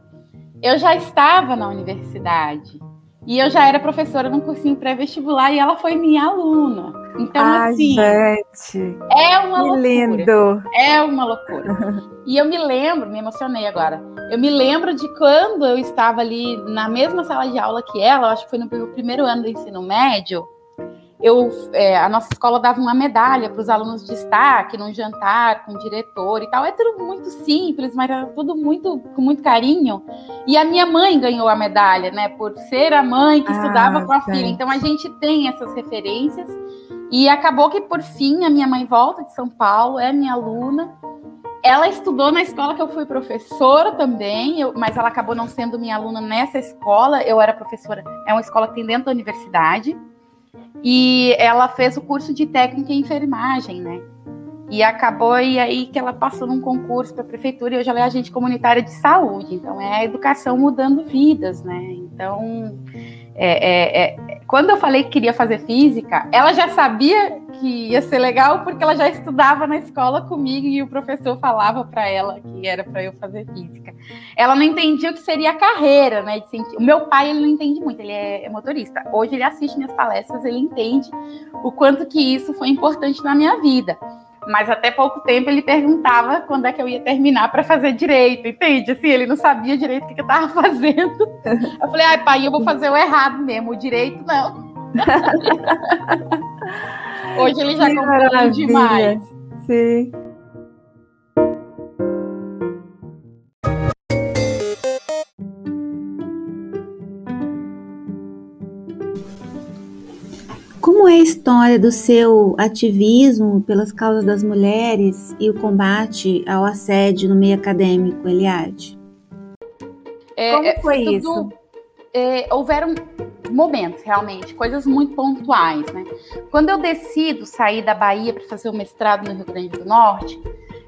eu 0.62 0.79
já 0.79 0.95
estava 0.95 1.57
na 1.57 1.69
universidade. 1.69 2.81
E 3.27 3.39
eu 3.39 3.51
já 3.51 3.67
era 3.67 3.79
professora 3.79 4.29
num 4.29 4.41
cursinho 4.41 4.77
pré-vestibular 4.77 5.53
e 5.53 5.59
ela 5.59 5.77
foi 5.77 5.95
minha 5.95 6.25
aluna. 6.25 6.93
Então, 7.19 7.43
Ai, 7.43 7.73
assim. 7.73 7.95
Gente, 7.95 8.99
é 9.17 9.39
uma 9.41 9.62
loucura. 9.62 9.81
lindo! 9.81 10.62
É 10.75 11.03
uma 11.03 11.25
loucura. 11.25 12.03
e 12.27 12.37
eu 12.37 12.45
me 12.47 12.59
lembro, 12.59 13.09
me 13.09 13.19
emocionei 13.19 13.67
agora. 13.67 14.03
Eu 14.31 14.39
me 14.39 14.51
lembro 14.51 14.95
de 14.95 15.07
quando 15.17 15.65
eu 15.65 15.79
estava 15.79 16.21
ali 16.21 16.57
na 16.69 16.89
mesma 16.89 17.23
sala 17.23 17.49
de 17.49 17.59
aula 17.59 17.83
que 17.83 18.01
ela, 18.01 18.33
acho 18.33 18.45
que 18.45 18.51
foi 18.51 18.59
no 18.59 18.69
primeiro 18.69 19.25
ano 19.25 19.43
do 19.43 19.49
ensino 19.49 19.83
médio. 19.83 20.45
Eu, 21.23 21.50
é, 21.73 21.97
a 21.97 22.09
nossa 22.09 22.29
escola 22.33 22.59
dava 22.59 22.81
uma 22.81 22.95
medalha 22.95 23.49
para 23.49 23.61
os 23.61 23.69
alunos 23.69 24.05
de 24.05 24.09
destaque 24.09 24.76
num 24.76 24.93
jantar 24.93 25.64
com 25.64 25.75
o 25.75 25.79
diretor 25.79 26.43
e 26.43 26.50
tal. 26.50 26.64
É 26.64 26.73
tudo 26.73 26.99
muito 26.99 27.31
simples, 27.31 27.95
mas 27.95 28.11
era 28.11 28.26
tudo 28.26 28.57
muito 28.57 28.99
com 29.14 29.23
muito 29.23 29.41
carinho. 29.41 30.02
E 30.47 30.57
a 30.57 30.64
minha 30.64 30.85
mãe 30.85 31.21
ganhou 31.21 31.49
a 31.49 31.55
medalha, 31.55 32.11
né? 32.11 32.29
Por 32.31 32.57
ser 32.69 32.93
a 32.93 33.05
mãe 33.05 33.41
que 33.41 33.52
ah, 33.52 33.55
estudava 33.55 34.05
com 34.05 34.12
a 34.12 34.21
filha. 34.23 34.47
Então 34.47 34.69
a 34.69 34.79
gente 34.79 35.09
tem 35.21 35.47
essas 35.47 35.73
referências. 35.75 36.50
E 37.12 37.29
acabou 37.29 37.71
que, 37.71 37.81
por 37.81 38.02
fim, 38.02 38.45
a 38.45 38.50
minha 38.50 38.67
mãe 38.67 38.85
volta 38.85 39.23
de 39.23 39.33
São 39.33 39.49
Paulo, 39.49 40.00
é 40.00 40.12
minha 40.12 40.33
aluna. 40.33 40.93
Ela 41.62 41.87
estudou 41.87 42.33
na 42.33 42.43
escola 42.43 42.75
que 42.75 42.83
eu 42.83 42.88
fui 42.88 43.07
professora 43.07 43.93
também, 43.93 44.61
eu, 44.61 44.73
mas 44.75 44.97
ela 44.97 45.07
acabou 45.07 45.35
não 45.35 45.47
sendo 45.47 45.79
minha 45.79 45.95
aluna 45.95 46.21
nessa 46.21 46.59
escola. 46.59 47.23
Eu 47.23 47.41
era 47.41 47.52
professora, 47.52 48.02
é 48.26 48.33
uma 48.33 48.41
escola 48.41 48.67
que 48.67 48.75
tem 48.75 48.85
dentro 48.85 49.05
da 49.05 49.12
universidade. 49.12 49.97
E 50.85 51.35
ela 51.39 51.69
fez 51.69 51.97
o 51.97 52.01
curso 52.01 52.35
de 52.35 52.47
técnica 52.47 52.93
em 52.93 53.01
enfermagem, 53.01 53.81
né? 53.81 54.03
E 54.71 54.83
acabou 54.83 55.39
e 55.39 55.59
aí 55.59 55.87
que 55.87 55.99
ela 55.99 56.13
passou 56.13 56.47
num 56.47 56.61
concurso 56.61 57.13
para 57.13 57.23
a 57.23 57.27
prefeitura 57.27 57.75
e 57.75 57.79
hoje 57.79 57.91
ela 57.91 58.01
é 58.01 58.03
agente 58.05 58.33
comunitária 58.33 58.83
de 58.83 58.91
saúde. 58.91 59.55
Então 59.55 59.81
é 59.81 60.01
a 60.01 60.05
educação 60.05 60.57
mudando 60.57 61.05
vidas, 61.05 61.63
né? 61.63 61.93
Então 61.93 62.79
é, 63.35 63.47
é, 63.47 64.17
é, 64.17 64.41
quando 64.47 64.71
eu 64.71 64.77
falei 64.77 65.05
que 65.05 65.11
queria 65.11 65.33
fazer 65.33 65.61
física, 65.61 66.29
ela 66.31 66.53
já 66.53 66.69
sabia 66.69 67.41
que 67.53 67.89
ia 67.89 68.03
ser 68.03 68.19
legal 68.19 68.65
porque 68.65 68.83
ela 68.83 68.95
já 68.95 69.09
estudava 69.09 69.67
na 69.67 69.79
escola 69.79 70.23
comigo 70.23 70.67
e 70.67 70.83
o 70.83 70.87
professor 70.87 71.39
falava 71.39 71.85
para 71.85 72.07
ela 72.09 72.41
que 72.41 72.67
era 72.67 72.85
para 72.85 73.03
eu 73.03 73.12
fazer 73.15 73.47
física. 73.53 73.95
Ela 74.37 74.55
não 74.55 74.62
entendia 74.62 75.11
o 75.11 75.15
que 75.15 75.21
seria 75.21 75.51
a 75.51 75.55
carreira, 75.55 76.23
né? 76.23 76.43
O 76.77 76.83
meu 76.83 77.07
pai 77.07 77.31
ele 77.31 77.41
não 77.41 77.49
entende 77.49 77.81
muito, 77.81 78.01
ele 78.01 78.12
é, 78.12 78.45
é 78.45 78.49
motorista. 78.51 79.03
Hoje 79.12 79.35
ele 79.35 79.43
assiste 79.43 79.77
minhas 79.77 79.93
palestras, 79.93 80.45
ele 80.45 80.59
entende 80.59 81.09
o 81.62 81.73
quanto 81.73 82.07
que 82.07 82.21
isso 82.21 82.53
foi 82.55 82.69
importante 82.69 83.23
na 83.25 83.35
minha 83.35 83.61
vida. 83.61 83.97
Mas 84.47 84.69
até 84.69 84.91
pouco 84.91 85.21
tempo 85.21 85.49
ele 85.49 85.63
perguntava 85.63 86.41
quando 86.41 86.67
é 86.67 86.73
que 86.73 86.83
eu 86.83 86.89
ia 86.89 87.01
terminar 87.01 87.51
para 87.51 87.63
fazer 87.63 87.93
direito, 87.93 88.49
entende? 88.49 88.91
Assim, 88.91 89.09
ele 89.09 89.27
não 89.27 89.37
sabia 89.37 89.77
direito 89.77 90.05
o 90.05 90.09
que, 90.09 90.21
eu 90.21 90.25
estava 90.25 90.49
fazendo. 90.51 91.29
Eu 91.81 91.89
falei, 91.89 92.07
ai, 92.07 92.25
pai, 92.25 92.47
eu 92.47 92.51
vou 92.51 92.65
fazer 92.65 92.91
o 92.91 92.97
errado 92.97 93.39
mesmo, 93.39 93.71
o 93.71 93.77
direito 93.77 94.25
não. 94.27 94.73
Hoje 97.39 97.61
ele 97.61 97.77
já 97.77 97.95
compreende 97.95 98.67
demais. 98.67 99.23
Sim. 99.67 100.13
História 111.23 111.79
do 111.79 111.91
seu 111.91 112.55
ativismo 112.59 113.62
pelas 113.62 113.93
causas 113.93 114.25
das 114.25 114.43
mulheres 114.43 115.35
e 115.38 115.49
o 115.49 115.55
combate 115.55 116.45
ao 116.47 116.64
assédio 116.64 117.29
no 117.29 117.35
meio 117.35 117.57
acadêmico, 117.57 118.29
Eliade? 118.29 118.99
É, 120.37 120.52
Como 120.52 120.67
é, 120.67 120.81
foi 120.81 121.05
tudo, 121.05 121.17
isso? 121.17 121.52
É, 122.12 122.52
houveram 122.52 122.95
momentos, 123.50 124.02
realmente, 124.02 124.55
coisas 124.55 124.87
muito 124.87 125.14
pontuais, 125.14 125.87
né? 125.93 126.05
Quando 126.50 126.71
eu 126.71 126.79
decido 126.79 127.47
sair 127.47 127.83
da 127.83 127.95
Bahia 127.95 128.33
para 128.33 128.45
fazer 128.45 128.69
o 128.69 128.73
mestrado 128.73 129.29
no 129.29 129.35
Rio 129.35 129.45
Grande 129.47 129.69
do 129.69 129.85
Norte, 129.85 130.41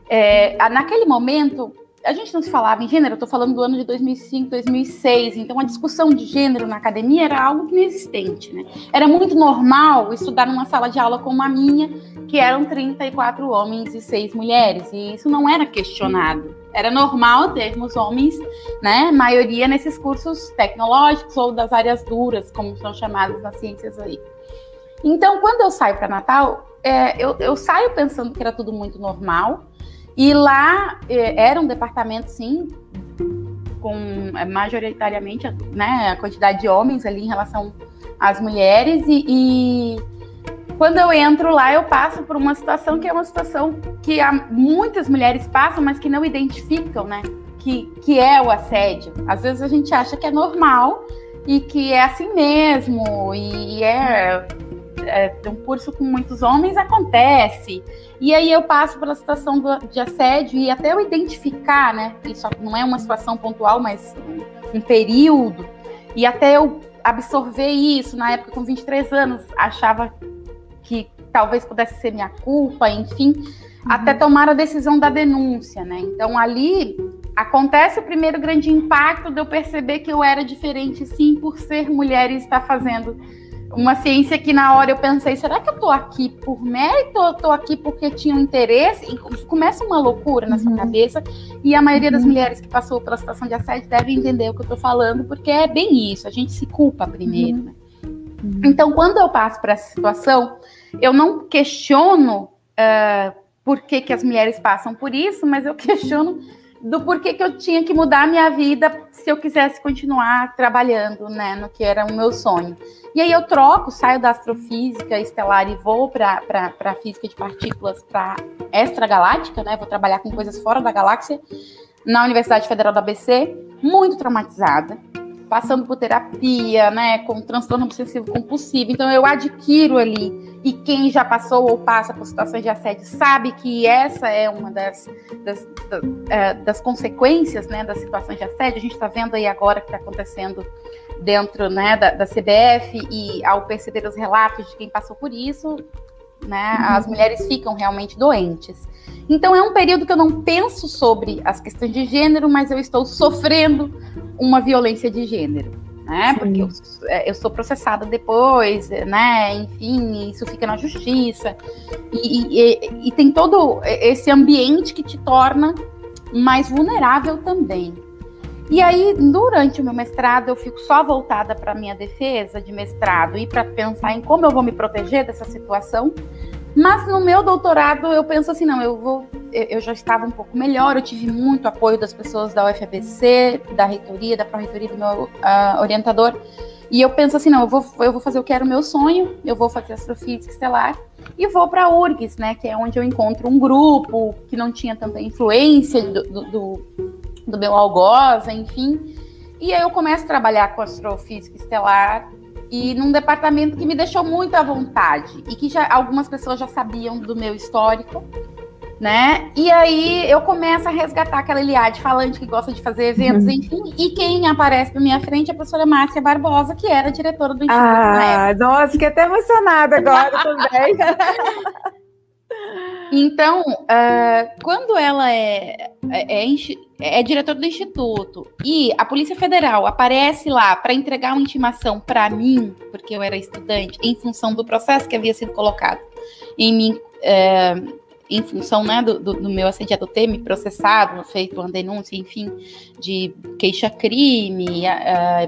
é, 0.09 0.57
naquele 0.69 1.05
momento 1.05 1.73
a 2.05 2.13
gente 2.13 2.35
não 2.35 2.43
se 2.43 2.51
falava 2.51 2.83
em 2.83 2.89
gênero, 2.89 3.13
eu 3.13 3.17
estou 3.17 3.29
falando 3.29 3.55
do 3.55 3.63
ano 3.63 3.79
de 3.79 3.85
2005, 3.85 4.51
2006, 4.51 5.39
então 5.39 5.59
a 5.59 5.65
discussão 5.65 6.11
de 6.11 6.27
gênero 6.27 6.67
na 6.67 6.77
academia 6.77 7.25
era 7.25 7.43
algo 7.43 7.69
inexistente, 7.71 8.53
né? 8.53 8.65
Era 8.93 9.09
muito 9.09 9.35
normal 9.35 10.13
estudar 10.13 10.47
numa 10.47 10.67
sala 10.67 10.89
de 10.89 10.99
aula 10.99 11.19
como 11.19 11.43
a 11.43 11.49
minha, 11.49 11.89
que 12.29 12.39
eram 12.39 12.67
34 12.67 13.49
homens 13.49 13.95
e 13.95 14.03
6 14.03 14.35
mulheres, 14.35 14.93
e 14.93 15.15
isso 15.15 15.31
não 15.31 15.49
era 15.49 15.65
questionado. 15.65 16.55
Era 16.75 16.91
normal 16.91 17.55
termos 17.55 17.97
homens, 17.97 18.35
né, 18.83 19.11
maioria 19.11 19.67
nesses 19.67 19.97
cursos 19.97 20.51
tecnológicos 20.51 21.35
ou 21.39 21.53
das 21.53 21.73
áreas 21.73 22.05
duras, 22.05 22.51
como 22.51 22.77
são 22.77 22.93
chamadas 22.93 23.41
nas 23.43 23.57
ciências 23.57 23.99
aí. 23.99 24.21
Então, 25.03 25.41
quando 25.41 25.63
eu 25.63 25.71
saio 25.71 25.97
para 25.97 26.09
Natal, 26.09 26.67
é, 26.83 27.23
eu, 27.23 27.35
eu 27.39 27.57
saio 27.57 27.95
pensando 27.95 28.33
que 28.33 28.43
era 28.43 28.53
tudo 28.53 28.73
muito 28.73 28.99
normal, 28.99 29.65
e 30.17 30.33
lá 30.33 31.01
eh, 31.09 31.35
era 31.37 31.61
um 31.61 31.67
departamento, 31.67 32.31
sim, 32.31 32.69
com 33.81 33.95
eh, 34.37 34.45
majoritariamente 34.45 35.47
né, 35.73 36.11
a 36.13 36.17
quantidade 36.17 36.61
de 36.61 36.69
homens 36.69 37.05
ali 37.05 37.23
em 37.23 37.29
relação 37.29 37.73
às 38.19 38.41
mulheres. 38.41 39.05
E, 39.07 39.25
e, 39.29 39.97
quando 40.79 40.99
eu 40.99 41.13
entro 41.13 41.53
lá, 41.53 41.73
eu 41.73 41.85
passo 41.85 42.23
por 42.23 42.37
uma 42.37 42.55
situação 42.55 42.99
que 42.99 43.09
é 43.09 43.13
uma 43.13 43.25
situação 43.25 43.75
que 44.03 44.19
muitas 44.51 45.09
mulheres 45.09 45.47
passam, 45.49 45.83
mas 45.83 45.99
que 45.99 46.09
não 46.09 46.25
identificam, 46.25 47.05
né? 47.05 47.23
Que, 47.59 47.87
que 48.03 48.19
é 48.19 48.41
o 48.41 48.51
assédio. 48.51 49.13
Às 49.27 49.43
vezes 49.43 49.63
a 49.63 49.69
gente 49.69 49.93
acha 49.95 50.17
que 50.17 50.27
é 50.27 50.31
normal 50.31 51.07
e 51.47 51.61
que 51.61 51.93
é 51.93 52.03
assim 52.03 52.33
mesmo, 52.35 53.35
e 53.35 53.83
é 53.83 54.47
é, 55.03 55.35
um 55.47 55.55
curso 55.55 55.93
com 55.93 56.05
muitos 56.05 56.43
homens, 56.43 56.77
acontece. 56.77 57.83
E 58.21 58.35
aí 58.35 58.51
eu 58.51 58.63
passo 58.63 58.99
pela 58.99 59.15
situação 59.15 59.59
do, 59.59 59.79
de 59.89 60.01
assédio 60.01 60.59
e 60.59 60.71
até 60.71 60.93
eu 60.93 61.01
identificar, 61.01 61.93
né? 61.95 62.15
Isso 62.25 62.49
não 62.61 62.77
é 62.77 62.85
uma 62.85 62.99
situação 62.99 63.37
pontual, 63.37 63.81
mas 63.81 64.15
um, 64.29 64.79
um 64.79 64.81
período. 64.81 65.67
E 66.15 66.25
até 66.25 66.57
eu 66.57 66.81
absorver 67.03 67.69
isso, 67.69 68.17
na 68.17 68.33
época 68.33 68.53
com 68.53 68.65
23 68.65 69.13
anos, 69.13 69.43
achava 69.57 70.15
que 70.83 71.09
talvez 71.33 71.65
pudesse 71.65 72.01
ser 72.01 72.13
minha 72.13 72.29
culpa, 72.29 72.89
enfim, 72.89 73.35
uhum. 73.37 73.45
até 73.87 74.15
tomar 74.15 74.49
a 74.49 74.55
decisão 74.55 74.99
da 74.99 75.11
denúncia, 75.11 75.85
né? 75.85 75.99
Então 75.99 76.39
ali 76.39 76.97
acontece 77.35 77.99
o 77.99 78.03
primeiro 78.03 78.41
grande 78.41 78.71
impacto 78.71 79.31
de 79.31 79.41
eu 79.41 79.47
perceber 79.47 79.99
que 79.99 80.13
eu 80.13 80.23
era 80.23 80.45
diferente, 80.45 81.05
sim, 81.05 81.35
por 81.35 81.59
ser 81.59 81.91
mulher 81.91 82.31
e 82.31 82.37
estar 82.37 82.61
fazendo 82.63 83.17
uma 83.77 83.95
ciência 83.97 84.39
que 84.39 84.53
na 84.53 84.77
hora 84.77 84.91
eu 84.91 84.97
pensei, 84.97 85.37
será 85.37 85.61
que 85.61 85.69
eu 85.69 85.79
tô 85.79 85.91
aqui 85.91 86.29
por 86.29 86.63
mérito 86.63 87.19
ou 87.19 87.27
eu 87.27 87.35
tô 87.35 87.51
aqui 87.51 87.77
porque 87.77 88.11
tinha 88.11 88.35
um 88.35 88.41
interesse? 88.41 89.07
E 89.13 89.19
começa 89.47 89.85
uma 89.85 89.99
loucura 89.99 90.47
na 90.47 90.59
sua 90.59 90.71
uhum. 90.71 90.77
cabeça. 90.77 91.23
E 91.63 91.75
a 91.75 91.83
maioria 91.83 92.09
uhum. 92.09 92.15
das 92.15 92.25
mulheres 92.25 92.61
que 92.61 92.69
passou 92.69 93.01
pela 93.01 93.17
situação 93.17 93.47
de 93.47 93.55
assédio 93.55 93.89
deve 93.89 94.13
entender 94.13 94.51
o 94.51 94.55
que 94.55 94.63
eu 94.63 94.69
tô 94.69 94.77
falando, 94.77 95.25
porque 95.25 95.51
é 95.51 95.67
bem 95.67 96.13
isso, 96.13 96.27
a 96.27 96.31
gente 96.31 96.53
se 96.53 96.67
culpa 96.67 97.07
primeiro, 97.07 97.59
uhum. 97.59 97.65
né? 97.65 97.75
Uhum. 98.45 98.61
Então, 98.65 98.93
quando 98.93 99.19
eu 99.19 99.29
passo 99.29 99.61
por 99.61 99.71
essa 99.71 99.95
situação, 99.95 100.57
eu 101.01 101.13
não 101.13 101.47
questiono 101.49 102.43
uh, 102.45 103.35
por 103.65 103.81
que, 103.83 104.03
que 104.03 104.13
as 104.13 104.23
mulheres 104.23 104.59
passam 104.59 104.95
por 104.95 105.15
isso, 105.15 105.47
mas 105.47 105.65
eu 105.65 105.75
questiono 105.77 106.41
do 106.85 107.01
porquê 107.01 107.33
que 107.33 107.43
eu 107.43 107.57
tinha 107.57 107.83
que 107.83 107.95
mudar 107.95 108.25
a 108.25 108.27
minha 108.27 108.51
vida 108.51 109.05
se 109.11 109.31
eu 109.31 109.39
quisesse 109.39 109.81
continuar 109.81 110.55
trabalhando, 110.55 111.31
né, 111.31 111.57
no 111.57 111.67
que 111.71 111.83
era 111.83 112.05
o 112.05 112.13
meu 112.13 112.31
sonho. 112.31 112.77
E 113.15 113.23
aí 113.23 113.33
eu 113.33 113.43
troco, 113.47 113.91
saio 113.91 114.21
da 114.21 114.31
astrofísica 114.31 115.19
estelar 115.19 115.71
e 115.71 115.77
vou 115.77 116.11
para 116.11 116.95
física 117.03 117.27
de 117.27 117.35
partículas 117.35 118.03
para 118.03 118.37
extragaláctica, 118.71 119.63
né? 119.63 119.77
Vou 119.79 119.87
trabalhar 119.87 120.19
com 120.19 120.31
coisas 120.31 120.59
fora 120.59 120.81
da 120.81 120.93
galáxia 120.93 121.41
na 122.05 122.23
Universidade 122.25 122.69
Federal 122.69 122.93
da 122.93 123.01
ABC, 123.01 123.57
muito 123.83 124.19
traumatizada, 124.19 124.99
passando 125.55 125.87
por 125.87 125.95
terapia, 125.95 126.91
né, 126.91 127.19
com 127.19 127.41
transtorno 127.41 127.85
obsessivo 127.85 128.29
compulsivo. 128.29 128.91
Então 128.91 129.09
eu 129.09 129.25
adquiro 129.25 129.99
ali 129.99 130.59
e 130.65 130.73
quem 130.73 131.09
já 131.13 131.25
passou 131.25 131.71
ou 131.71 131.79
passa 131.79 132.13
por 132.13 132.27
situações 132.27 132.61
de 132.65 132.69
assédio 132.69 133.07
sabe 133.07 133.53
que 133.53 133.87
essa 133.87 134.29
é 134.29 134.51
uma 134.51 134.69
das, 134.69 135.09
das, 135.45 135.65
é, 136.29 136.55
das 136.55 136.81
consequências, 136.81 137.69
né, 137.69 137.85
das 137.85 137.99
situações 137.99 138.37
de 138.37 138.43
assédio. 138.43 138.79
A 138.79 138.81
gente 138.81 138.95
está 138.95 139.07
vendo 139.07 139.37
aí 139.37 139.47
agora 139.47 139.81
que 139.81 139.87
está 139.87 139.99
acontecendo 139.99 140.67
dentro 141.21 141.71
né, 141.71 141.97
da, 141.97 142.11
da, 142.11 142.27
CBF 142.27 143.07
e 143.09 143.45
ao 143.45 143.65
perceber 143.65 144.05
os 144.09 144.17
relatos 144.17 144.69
de 144.71 144.77
quem 144.77 144.91
passou 144.91 145.15
por 145.15 145.33
isso, 145.33 145.77
né, 146.47 146.77
as 146.81 147.07
mulheres 147.07 147.47
ficam 147.47 147.75
realmente 147.75 148.19
doentes. 148.19 148.89
Então 149.29 149.55
é 149.55 149.63
um 149.63 149.73
período 149.73 150.05
que 150.05 150.13
eu 150.13 150.17
não 150.17 150.43
penso 150.43 150.87
sobre 150.87 151.41
as 151.45 151.61
questões 151.61 151.93
de 151.93 152.05
gênero, 152.05 152.49
mas 152.49 152.71
eu 152.71 152.79
estou 152.79 153.07
sofrendo 153.07 153.93
uma 154.39 154.61
violência 154.61 155.11
de 155.11 155.25
gênero, 155.25 155.73
né? 156.05 156.33
Sim. 156.35 156.39
Porque 156.39 156.63
eu, 156.63 156.69
é, 157.09 157.31
eu, 157.31 157.35
sou 157.35 157.51
processada 157.51 158.05
depois, 158.05 158.91
né? 158.91 159.55
Enfim, 159.57 160.31
isso 160.31 160.45
fica 160.47 160.67
na 160.67 160.77
justiça 160.77 161.57
e, 162.13 162.61
e, 162.61 163.09
e 163.09 163.13
tem 163.13 163.33
todo 163.33 163.81
esse 163.85 164.31
ambiente 164.31 164.93
que 164.93 165.03
te 165.03 165.17
torna 165.19 165.75
mais 166.33 166.69
vulnerável 166.69 167.39
também. 167.39 167.95
E 168.71 168.81
aí, 168.81 169.15
durante 169.15 169.81
o 169.81 169.85
meu 169.85 169.93
mestrado, 169.93 170.49
eu 170.49 170.57
fico 170.57 170.79
só 170.81 171.05
voltada 171.05 171.55
para 171.55 171.73
a 171.73 171.75
minha 171.75 171.95
defesa 171.95 172.61
de 172.61 172.73
mestrado 172.73 173.37
e 173.37 173.47
para 173.47 173.65
pensar 173.65 174.13
em 174.13 174.23
como 174.23 174.47
eu 174.47 174.51
vou 174.51 174.63
me 174.63 174.73
proteger 174.73 175.27
dessa 175.27 175.45
situação. 175.45 176.13
Mas 176.75 177.07
no 177.07 177.21
meu 177.21 177.43
doutorado, 177.43 178.07
eu 178.09 178.25
penso 178.25 178.51
assim, 178.51 178.65
não, 178.65 178.83
eu 178.83 178.97
vou, 178.97 179.27
eu 179.53 179.81
já 179.81 179.93
estava 179.93 180.27
um 180.27 180.31
pouco 180.31 180.57
melhor, 180.57 180.97
eu 180.97 181.03
tive 181.03 181.31
muito 181.31 181.69
apoio 181.69 181.97
das 181.97 182.13
pessoas 182.13 182.53
da 182.53 182.69
UFABC, 182.69 183.61
da 183.77 183.85
reitoria, 183.85 184.37
da 184.37 184.45
pró-reitoria 184.45 184.89
do 184.89 184.99
meu 184.99 185.25
uh, 185.25 185.81
orientador. 185.81 186.35
E 186.91 187.01
eu 187.01 187.11
penso 187.11 187.37
assim, 187.37 187.51
não, 187.51 187.61
eu 187.61 187.69
vou, 187.69 187.85
eu 188.01 188.13
vou 188.13 188.21
fazer 188.21 188.39
o 188.39 188.45
que 188.45 188.53
era 188.53 188.65
o 188.65 188.67
meu 188.67 188.83
sonho, 188.83 189.37
eu 189.45 189.55
vou 189.55 189.69
fazer 189.69 189.93
astrofísica 189.93 190.53
estelar 190.53 190.99
e 191.39 191.47
vou 191.47 191.69
para 191.69 191.85
a 191.85 191.89
URGS, 191.89 192.37
né, 192.39 192.55
que 192.55 192.69
é 192.69 192.77
onde 192.77 192.99
eu 192.99 193.03
encontro 193.03 193.49
um 193.49 193.59
grupo 193.59 194.35
que 194.49 194.57
não 194.57 194.71
tinha 194.71 194.95
tanta 194.95 195.21
influência 195.21 196.03
do, 196.03 196.23
do, 196.23 196.51
do 196.51 197.04
meu 197.47 197.75
algoz, 197.75 198.49
enfim. 198.49 199.17
E 199.61 199.73
aí 199.73 199.83
eu 199.83 199.91
começo 199.91 200.25
a 200.25 200.27
trabalhar 200.27 200.75
com 200.75 200.83
astrofísica 200.83 201.57
estelar 201.57 202.29
e 202.71 202.95
num 202.95 203.13
departamento 203.13 203.77
que 203.77 203.87
me 203.87 203.95
deixou 203.95 204.25
muito 204.25 204.55
à 204.55 204.63
vontade 204.63 205.45
e 205.49 205.55
que 205.55 205.69
já 205.69 205.87
algumas 205.91 206.29
pessoas 206.29 206.59
já 206.59 206.67
sabiam 206.67 207.19
do 207.19 207.37
meu 207.37 207.55
histórico, 207.55 208.25
né? 209.01 209.51
E 209.55 209.71
aí 209.71 210.31
eu 210.31 210.41
começo 210.41 210.89
a 210.89 210.91
resgatar 210.91 211.39
aquela 211.39 211.61
Eliade 211.61 212.01
falante 212.01 212.41
que 212.41 212.47
gosta 212.47 212.73
de 212.73 212.83
fazer 212.83 213.07
eventos, 213.07 213.45
uhum. 213.45 213.51
enfim, 213.51 213.95
e 213.97 214.11
quem 214.11 214.47
aparece 214.49 214.95
na 214.95 215.01
minha 215.01 215.21
frente 215.21 215.51
é 215.51 215.53
a 215.53 215.57
professora 215.57 215.87
Márcia 215.87 216.21
Barbosa, 216.21 216.75
que 216.75 216.87
era 216.87 217.11
diretora 217.11 217.55
do 217.55 217.65
Instituto. 217.65 217.81
Ah, 217.81 218.55
nossa, 218.59 218.93
fiquei 218.93 219.09
até 219.09 219.25
emocionada 219.25 219.97
agora 219.97 220.31
também. 220.43 220.97
Então, 223.17 223.61
uh, 223.61 224.61
quando 224.61 224.97
ela 224.97 225.31
é, 225.31 225.93
é, 226.11 226.45
é, 226.45 227.21
é 227.21 227.23
diretora 227.23 227.57
do 227.57 227.65
instituto 227.65 228.45
e 228.65 228.93
a 228.99 229.05
Polícia 229.05 229.37
Federal 229.37 229.87
aparece 229.87 230.51
lá 230.51 230.75
para 230.75 230.93
entregar 230.93 231.33
uma 231.33 231.43
intimação 231.43 232.01
para 232.01 232.29
mim, 232.29 232.75
porque 232.91 233.15
eu 233.15 233.23
era 233.23 233.37
estudante, 233.37 233.97
em 234.03 234.17
função 234.17 234.53
do 234.53 234.65
processo 234.65 235.09
que 235.09 235.15
havia 235.15 235.33
sido 235.33 235.53
colocado 235.53 236.01
em 236.59 236.75
mim, 236.75 236.93
uh, 236.93 238.01
em 238.31 238.43
função 238.43 238.83
né, 238.83 239.03
do, 239.03 239.19
do, 239.19 239.35
do, 239.35 239.51
meu 239.51 239.67
assediador 239.67 240.09
ter 240.09 240.27
me 240.27 240.39
processado, 240.39 241.23
feito 241.25 241.61
uma 241.61 241.71
denúncia, 241.71 242.17
enfim, 242.17 242.51
de 242.99 243.35
queixa-crime, 243.59 244.83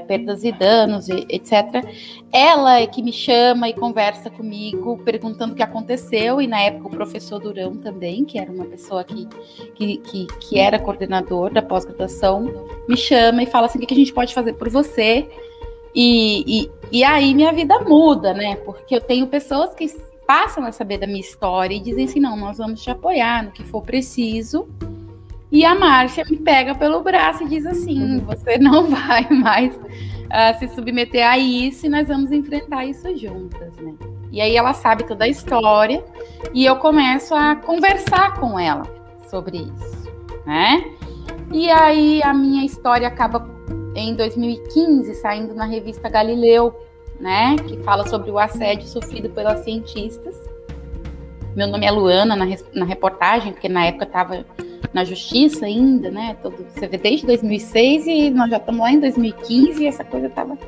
perdas 0.07 0.45
e 0.45 0.53
danos, 0.53 1.09
etc. 1.09 1.85
Ela 2.31 2.81
é 2.81 2.87
que 2.87 3.03
me 3.03 3.13
chama 3.13 3.69
e 3.69 3.73
conversa 3.73 4.29
comigo, 4.29 4.99
perguntando 5.05 5.55
o 5.55 5.57
que 5.57 5.63
aconteceu, 5.63 6.41
e 6.41 6.47
na 6.47 6.61
época 6.61 6.89
o 6.89 6.91
professor 6.91 7.41
Durão 7.41 7.77
também, 7.77 8.25
que 8.25 8.39
era 8.39 8.51
uma 8.51 8.67
pessoa 8.67 9.03
que, 9.03 9.27
que, 9.75 9.97
que, 9.99 10.27
que 10.39 10.59
era 10.59 10.79
coordenador 10.79 11.51
da 11.53 11.63
pós-graduação, 11.63 12.67
me 12.87 12.97
chama 12.97 13.43
e 13.43 13.47
fala 13.47 13.67
assim: 13.67 13.79
o 13.79 13.87
que 13.87 13.95
a 13.95 13.97
gente 13.97 14.13
pode 14.13 14.35
fazer 14.35 14.53
por 14.53 14.69
você? 14.69 15.27
E, 15.95 16.45
e, 16.47 16.71
e 16.93 17.05
aí 17.05 17.35
minha 17.35 17.53
vida 17.55 17.81
muda, 17.81 18.35
né? 18.35 18.57
Porque 18.57 18.95
eu 18.95 19.01
tenho 19.01 19.27
pessoas 19.29 19.75
que 19.75 19.89
passam 20.27 20.65
a 20.65 20.73
saber 20.73 20.99
da 20.99 21.07
minha 21.07 21.21
história 21.21 21.75
e 21.75 21.81
dizem 21.81 22.05
assim: 22.05 22.21
não, 22.21 22.37
nós 22.37 22.59
vamos 22.59 22.83
te 22.83 22.91
apoiar 22.91 23.45
no 23.45 23.53
que 23.53 23.63
for 23.63 23.83
preciso. 23.83 24.69
E 25.51 25.65
a 25.65 25.75
Márcia 25.75 26.25
me 26.29 26.37
pega 26.37 26.75
pelo 26.75 27.03
braço 27.03 27.45
e 27.45 27.49
diz 27.49 27.65
assim: 27.65 28.19
você 28.21 28.59
não 28.59 28.89
vai 28.89 29.29
mais 29.31 29.75
uh, 29.77 30.59
se 30.59 30.69
submeter 30.69 31.27
a 31.27 31.39
isso 31.39 31.87
e 31.87 31.89
nós 31.89 32.09
vamos 32.09 32.33
enfrentar 32.33 32.85
isso 32.85 33.17
juntas, 33.17 33.75
né? 33.77 33.95
E 34.33 34.41
aí 34.41 34.57
ela 34.57 34.75
sabe 34.75 35.05
toda 35.05 35.25
a 35.25 35.29
história 35.29 36.05
e 36.53 36.65
eu 36.65 36.77
começo 36.77 37.35
a 37.35 37.57
conversar 37.57 38.39
com 38.39 38.59
ela 38.59 38.83
sobre 39.31 39.59
isso, 39.59 40.13
né? 40.45 40.85
E 41.53 41.71
aí 41.71 42.23
a 42.23 42.35
minha 42.35 42.65
história 42.65 43.07
acaba 43.07 43.49
em 43.95 44.15
2015 44.15 45.15
saindo 45.15 45.55
na 45.55 45.65
revista 45.65 46.09
Galileu, 46.09 46.75
né, 47.21 47.57
que 47.57 47.77
fala 47.83 48.07
sobre 48.09 48.31
o 48.31 48.39
assédio 48.39 48.87
sofrido 48.87 49.31
pelas 49.31 49.61
cientistas. 49.61 50.37
Meu 51.55 51.67
nome 51.67 51.87
é 51.87 51.91
Luana 51.91 52.37
na, 52.37 52.47
na 52.75 52.85
reportagem, 52.85 53.53
porque 53.53 53.69
na 53.69 53.87
época 53.87 54.05
estava 54.05 54.45
na 54.93 55.05
justiça 55.05 55.67
ainda, 55.67 56.11
né? 56.11 56.37
Todo, 56.43 56.57
você 56.69 56.87
vê 56.87 56.99
desde 56.99 57.27
2006 57.27 58.07
e 58.07 58.31
nós 58.31 58.51
já 58.51 58.59
estamos 58.59 58.81
lá 58.81 58.93
em 58.93 59.01
2015 59.01 59.83
e 59.83 59.87
essa 59.87 60.05
coisa 60.05 60.27
estava. 60.27 60.59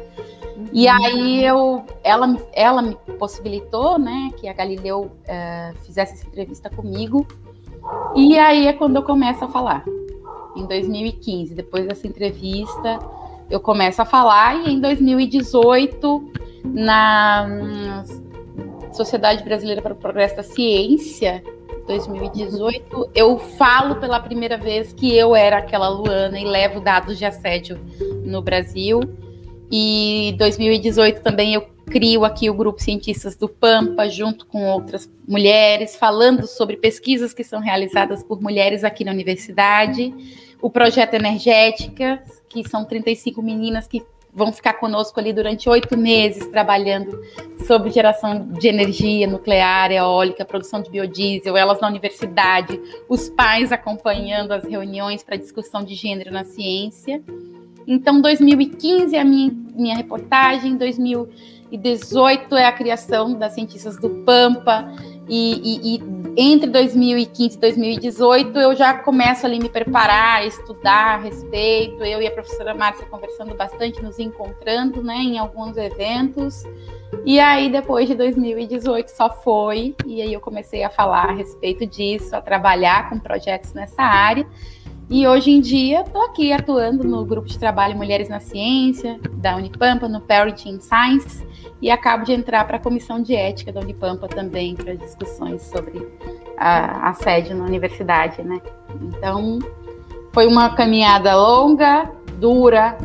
E 0.73 0.87
uhum. 0.87 0.93
aí 0.93 1.45
eu, 1.45 1.85
ela, 2.03 2.37
ela 2.53 2.83
me 2.83 2.95
possibilitou, 3.19 3.99
né, 3.99 4.31
que 4.37 4.49
a 4.49 4.53
Galileu 4.53 5.03
uh, 5.03 5.79
fizesse 5.85 6.15
essa 6.15 6.27
entrevista 6.27 6.69
comigo. 6.71 7.27
E 8.15 8.39
aí 8.39 8.67
é 8.67 8.73
quando 8.73 8.97
eu 8.97 9.03
começo 9.03 9.45
a 9.45 9.49
falar. 9.49 9.85
Em 10.57 10.67
2015, 10.67 11.55
depois 11.55 11.87
dessa 11.87 12.07
entrevista, 12.07 12.99
eu 13.51 13.61
começo 13.61 14.01
a 14.03 14.05
falar 14.05 14.67
e 14.67 14.73
em 14.73 14.81
2018 14.81 16.33
na 16.65 18.05
Sociedade 18.93 19.43
Brasileira 19.45 19.81
para 19.81 19.93
o 19.93 19.97
Progresso 19.97 20.37
da 20.37 20.43
Ciência 20.43 21.43
2018 21.89 23.11
eu 23.15 23.39
falo 23.39 23.97
pela 23.97 24.21
primeira 24.21 24.59
vez 24.59 24.93
que 24.93 25.17
eu 25.17 25.35
era 25.35 25.59
aquela 25.59 25.89
Luana 25.89 26.39
e 26.39 26.45
levo 26.45 26.81
dados 26.81 27.17
de 27.19 27.25
assédio 27.25 27.81
no 28.23 28.43
Brasil. 28.43 29.01
E 29.71 30.35
2018 30.39 31.23
também 31.23 31.55
eu 31.55 31.67
crio 31.87 32.25
aqui 32.25 32.51
o 32.51 32.55
grupo 32.55 32.83
Cientistas 32.83 33.35
do 33.35 33.49
Pampa, 33.49 34.09
junto 34.09 34.47
com 34.47 34.67
outras 34.71 35.11
mulheres, 35.27 35.97
falando 35.97 36.47
sobre 36.47 36.77
pesquisas 36.77 37.33
que 37.33 37.43
são 37.43 37.61
realizadas 37.61 38.23
por 38.23 38.41
mulheres 38.41 38.85
aqui 38.85 39.05
na 39.05 39.13
universidade. 39.13 40.15
O 40.61 40.71
projeto 40.71 41.15
Energética, 41.15 42.23
que 42.49 42.69
são 42.69 42.85
35 42.85 43.43
meninas 43.43 43.87
que 43.87 44.03
vão 44.33 44.53
ficar 44.53 44.75
conosco 44.75 45.19
ali 45.19 45.33
durante 45.33 45.69
oito 45.69 45.97
meses 45.97 46.47
trabalhando 46.47 47.19
sobre 47.67 47.91
geração 47.91 48.49
de 48.49 48.69
energia 48.69 49.27
nuclear, 49.27 49.91
eólica, 49.91 50.45
produção 50.45 50.81
de 50.81 50.91
biodiesel, 50.91 51.57
elas 51.57 51.81
na 51.81 51.89
universidade, 51.89 52.81
os 53.09 53.29
pais 53.31 53.73
acompanhando 53.73 54.53
as 54.53 54.65
reuniões 54.65 55.23
para 55.23 55.37
discussão 55.37 55.83
de 55.83 55.95
gênero 55.95 56.31
na 56.31 56.45
ciência. 56.45 57.23
Então, 57.87 58.21
2015 58.21 59.17
é 59.17 59.21
a 59.21 59.25
minha, 59.25 59.51
minha 59.75 59.97
reportagem, 59.97 60.77
2018 61.77 62.57
é 62.57 62.67
a 62.67 62.73
criação 62.73 63.35
das 63.35 63.53
cientistas 63.53 63.99
do 63.99 64.09
Pampa, 64.25 64.91
e, 65.29 65.61
e, 65.63 65.97
e, 65.97 66.03
entre 66.39 66.71
2015 66.71 67.57
e 67.57 67.61
2018 67.61 68.59
eu 68.59 68.75
já 68.75 68.95
começo 68.95 69.45
ali 69.45 69.59
me 69.59 69.69
preparar, 69.69 70.47
estudar 70.47 71.17
a 71.17 71.19
respeito. 71.19 72.03
Eu 72.03 72.23
e 72.23 72.27
a 72.27 72.31
professora 72.31 72.75
Márcia 72.75 73.05
conversando 73.07 73.55
bastante, 73.55 74.03
nos 74.03 74.19
encontrando 74.19 75.03
né, 75.03 75.17
em 75.17 75.39
alguns 75.39 75.77
eventos. 75.77 76.65
E 77.25 77.39
aí, 77.39 77.71
depois 77.71 78.09
de 78.09 78.15
2018, 78.15 79.09
só 79.09 79.29
foi. 79.29 79.95
E 80.07 80.23
aí 80.23 80.33
eu 80.33 80.41
comecei 80.41 80.83
a 80.83 80.89
falar 80.89 81.29
a 81.29 81.33
respeito 81.33 81.85
disso, 81.85 82.35
a 82.35 82.41
trabalhar 82.41 83.11
com 83.11 83.19
projetos 83.19 83.75
nessa 83.75 84.03
área. 84.03 84.47
E 85.11 85.27
hoje 85.27 85.51
em 85.51 85.61
dia 85.61 86.03
estou 86.03 86.23
aqui 86.23 86.53
atuando 86.53 87.03
no 87.03 87.25
grupo 87.25 87.49
de 87.49 87.59
trabalho 87.59 87.97
Mulheres 87.97 88.29
na 88.29 88.40
Ciência, 88.40 89.18
da 89.33 89.57
Unipampa, 89.57 90.07
no 90.07 90.21
Parenting 90.21 90.79
Science, 90.81 91.47
e 91.81 91.90
acabo 91.90 92.25
de 92.25 92.33
entrar 92.33 92.66
para 92.66 92.77
a 92.77 92.81
comissão 92.81 93.23
de 93.23 93.35
ética 93.35 93.73
da 93.73 93.81
Unipampa 93.81 94.29
também, 94.29 94.75
para 94.75 94.94
discussões 94.94 95.62
sobre 95.62 96.07
a 96.59 97.09
assédio 97.09 97.57
na 97.57 97.64
universidade, 97.64 98.42
né? 98.42 98.61
Então, 99.01 99.59
foi 100.31 100.47
uma 100.47 100.75
caminhada 100.75 101.35
longa, 101.35 102.12
dura, 102.38 102.99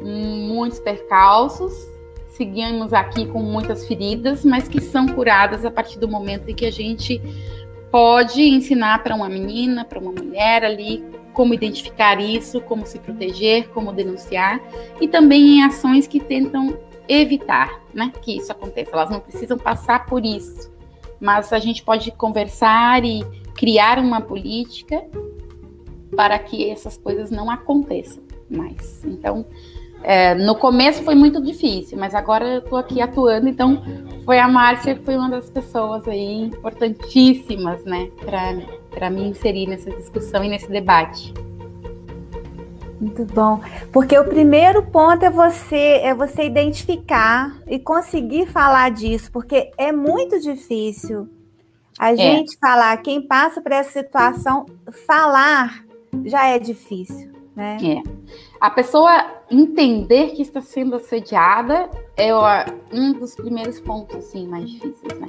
muitos 0.00 0.78
percalços, 0.78 1.72
seguimos 2.28 2.92
aqui 2.92 3.26
com 3.26 3.42
muitas 3.42 3.88
feridas, 3.88 4.44
mas 4.44 4.68
que 4.68 4.80
são 4.80 5.08
curadas 5.08 5.64
a 5.64 5.70
partir 5.70 5.98
do 5.98 6.06
momento 6.06 6.48
em 6.48 6.54
que 6.54 6.64
a 6.64 6.70
gente 6.70 7.20
pode 7.90 8.40
ensinar 8.40 9.02
para 9.02 9.16
uma 9.16 9.28
menina, 9.28 9.84
para 9.84 9.98
uma 9.98 10.12
mulher 10.12 10.62
ali 10.64 11.04
como 11.34 11.52
identificar 11.52 12.18
isso, 12.20 12.60
como 12.62 12.86
se 12.86 12.98
proteger, 12.98 13.68
como 13.70 13.92
denunciar, 13.92 14.60
e 15.00 15.06
também 15.06 15.58
em 15.58 15.64
ações 15.64 16.06
que 16.06 16.20
tentam 16.20 16.78
evitar 17.06 17.82
né, 17.92 18.10
que 18.22 18.38
isso 18.38 18.50
aconteça. 18.50 18.92
Elas 18.92 19.10
não 19.10 19.20
precisam 19.20 19.58
passar 19.58 20.06
por 20.06 20.24
isso, 20.24 20.72
mas 21.20 21.52
a 21.52 21.58
gente 21.58 21.82
pode 21.82 22.10
conversar 22.12 23.04
e 23.04 23.22
criar 23.54 23.98
uma 23.98 24.20
política 24.20 25.04
para 26.16 26.38
que 26.38 26.70
essas 26.70 26.96
coisas 26.96 27.30
não 27.30 27.50
aconteçam 27.50 28.22
mais. 28.48 29.04
Então, 29.04 29.44
é, 30.02 30.34
no 30.34 30.54
começo 30.54 31.02
foi 31.02 31.14
muito 31.14 31.40
difícil, 31.42 31.98
mas 31.98 32.14
agora 32.14 32.46
eu 32.46 32.58
estou 32.58 32.78
aqui 32.78 33.00
atuando, 33.00 33.48
então 33.48 33.82
foi 34.24 34.38
a 34.38 34.46
Márcia 34.46 34.94
que 34.94 35.02
foi 35.02 35.16
uma 35.16 35.30
das 35.30 35.48
pessoas 35.48 36.06
aí 36.06 36.42
importantíssimas, 36.42 37.84
né, 37.84 38.10
para 38.22 38.54
me 39.10 39.28
inserir 39.28 39.66
nessa 39.66 39.90
discussão 39.90 40.44
e 40.44 40.48
nesse 40.48 40.68
debate. 40.68 41.32
Muito 43.00 43.24
bom, 43.26 43.60
porque 43.92 44.16
o 44.18 44.24
primeiro 44.24 44.82
ponto 44.82 45.24
é 45.24 45.30
você 45.30 46.00
é 46.02 46.14
você 46.14 46.44
identificar 46.44 47.60
e 47.66 47.78
conseguir 47.78 48.46
falar 48.46 48.90
disso, 48.90 49.30
porque 49.30 49.70
é 49.76 49.92
muito 49.92 50.40
difícil 50.40 51.28
a 51.98 52.12
é. 52.12 52.16
gente 52.16 52.56
falar. 52.58 52.96
Quem 52.98 53.26
passa 53.26 53.60
por 53.60 53.72
essa 53.72 53.90
situação, 53.90 54.64
falar 55.06 55.84
já 56.24 56.46
é 56.46 56.58
difícil, 56.58 57.30
né? 57.54 57.76
É. 57.82 58.02
a 58.64 58.70
pessoa 58.70 59.26
entender 59.50 60.30
que 60.30 60.40
está 60.40 60.62
sendo 60.62 60.96
assediada 60.96 61.90
é 62.16 62.30
um 62.90 63.12
dos 63.12 63.34
primeiros 63.34 63.78
pontos 63.78 64.16
assim 64.16 64.48
mais 64.48 64.70
difíceis, 64.70 65.20
né? 65.20 65.28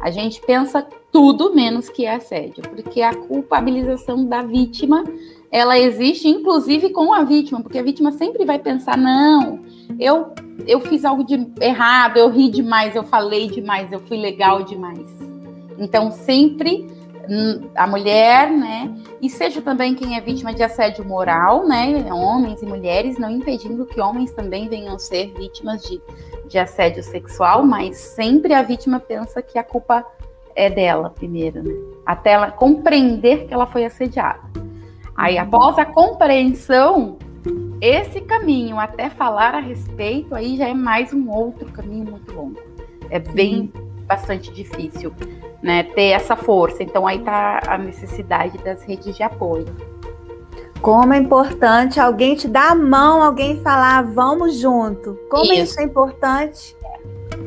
A 0.00 0.10
gente 0.10 0.40
pensa 0.40 0.88
tudo 1.12 1.54
menos 1.54 1.90
que 1.90 2.06
é 2.06 2.14
assédio, 2.14 2.62
porque 2.62 3.02
a 3.02 3.14
culpabilização 3.14 4.24
da 4.24 4.40
vítima 4.40 5.04
ela 5.52 5.78
existe 5.78 6.26
inclusive 6.26 6.88
com 6.88 7.12
a 7.12 7.22
vítima, 7.22 7.60
porque 7.60 7.78
a 7.78 7.82
vítima 7.82 8.12
sempre 8.12 8.46
vai 8.46 8.58
pensar 8.58 8.96
não, 8.96 9.60
eu 9.98 10.32
eu 10.66 10.80
fiz 10.80 11.04
algo 11.04 11.22
de 11.22 11.34
errado, 11.60 12.16
eu 12.16 12.30
ri 12.30 12.48
demais, 12.48 12.96
eu 12.96 13.04
falei 13.04 13.50
demais, 13.50 13.92
eu 13.92 14.00
fui 14.00 14.16
legal 14.16 14.62
demais. 14.62 15.06
Então 15.78 16.10
sempre 16.10 16.86
a 17.74 17.86
mulher, 17.86 18.50
né? 18.50 18.94
E 19.20 19.28
seja 19.28 19.60
também 19.62 19.94
quem 19.94 20.16
é 20.16 20.20
vítima 20.20 20.52
de 20.52 20.62
assédio 20.62 21.04
moral, 21.04 21.66
né? 21.66 22.12
Homens 22.12 22.62
e 22.62 22.66
mulheres, 22.66 23.18
não 23.18 23.30
impedindo 23.30 23.86
que 23.86 24.00
homens 24.00 24.32
também 24.32 24.68
venham 24.68 24.98
ser 24.98 25.32
vítimas 25.34 25.82
de, 25.82 26.00
de 26.48 26.58
assédio 26.58 27.02
sexual, 27.02 27.64
mas 27.64 27.96
sempre 27.96 28.52
a 28.54 28.62
vítima 28.62 28.98
pensa 28.98 29.42
que 29.42 29.58
a 29.58 29.64
culpa 29.64 30.04
é 30.54 30.68
dela 30.68 31.10
primeiro, 31.10 31.62
né? 31.62 31.74
Até 32.04 32.32
ela 32.32 32.50
compreender 32.50 33.46
que 33.46 33.54
ela 33.54 33.66
foi 33.66 33.84
assediada. 33.84 34.40
Aí, 35.16 35.36
uhum. 35.36 35.42
após 35.42 35.78
a 35.78 35.84
compreensão, 35.84 37.18
esse 37.80 38.20
caminho 38.20 38.78
até 38.78 39.08
falar 39.08 39.54
a 39.54 39.60
respeito, 39.60 40.34
aí 40.34 40.56
já 40.56 40.68
é 40.68 40.74
mais 40.74 41.12
um 41.12 41.30
outro 41.30 41.70
caminho 41.72 42.10
muito 42.10 42.32
longo. 42.32 42.60
É 43.08 43.18
bem 43.18 43.72
bastante 44.06 44.52
difícil 44.52 45.14
né, 45.62 45.82
ter 45.82 46.10
essa 46.10 46.36
força. 46.36 46.82
Então 46.82 47.06
aí 47.06 47.18
está 47.18 47.60
a 47.66 47.78
necessidade 47.78 48.58
das 48.58 48.82
redes 48.82 49.16
de 49.16 49.22
apoio. 49.22 49.66
Como 50.80 51.12
é 51.12 51.18
importante 51.18 52.00
alguém 52.00 52.34
te 52.34 52.48
dar 52.48 52.72
a 52.72 52.74
mão, 52.74 53.22
alguém 53.22 53.60
falar, 53.60 54.02
vamos 54.02 54.56
junto. 54.58 55.18
Como 55.30 55.52
isso, 55.52 55.62
isso 55.62 55.80
é 55.80 55.84
importante? 55.84 56.74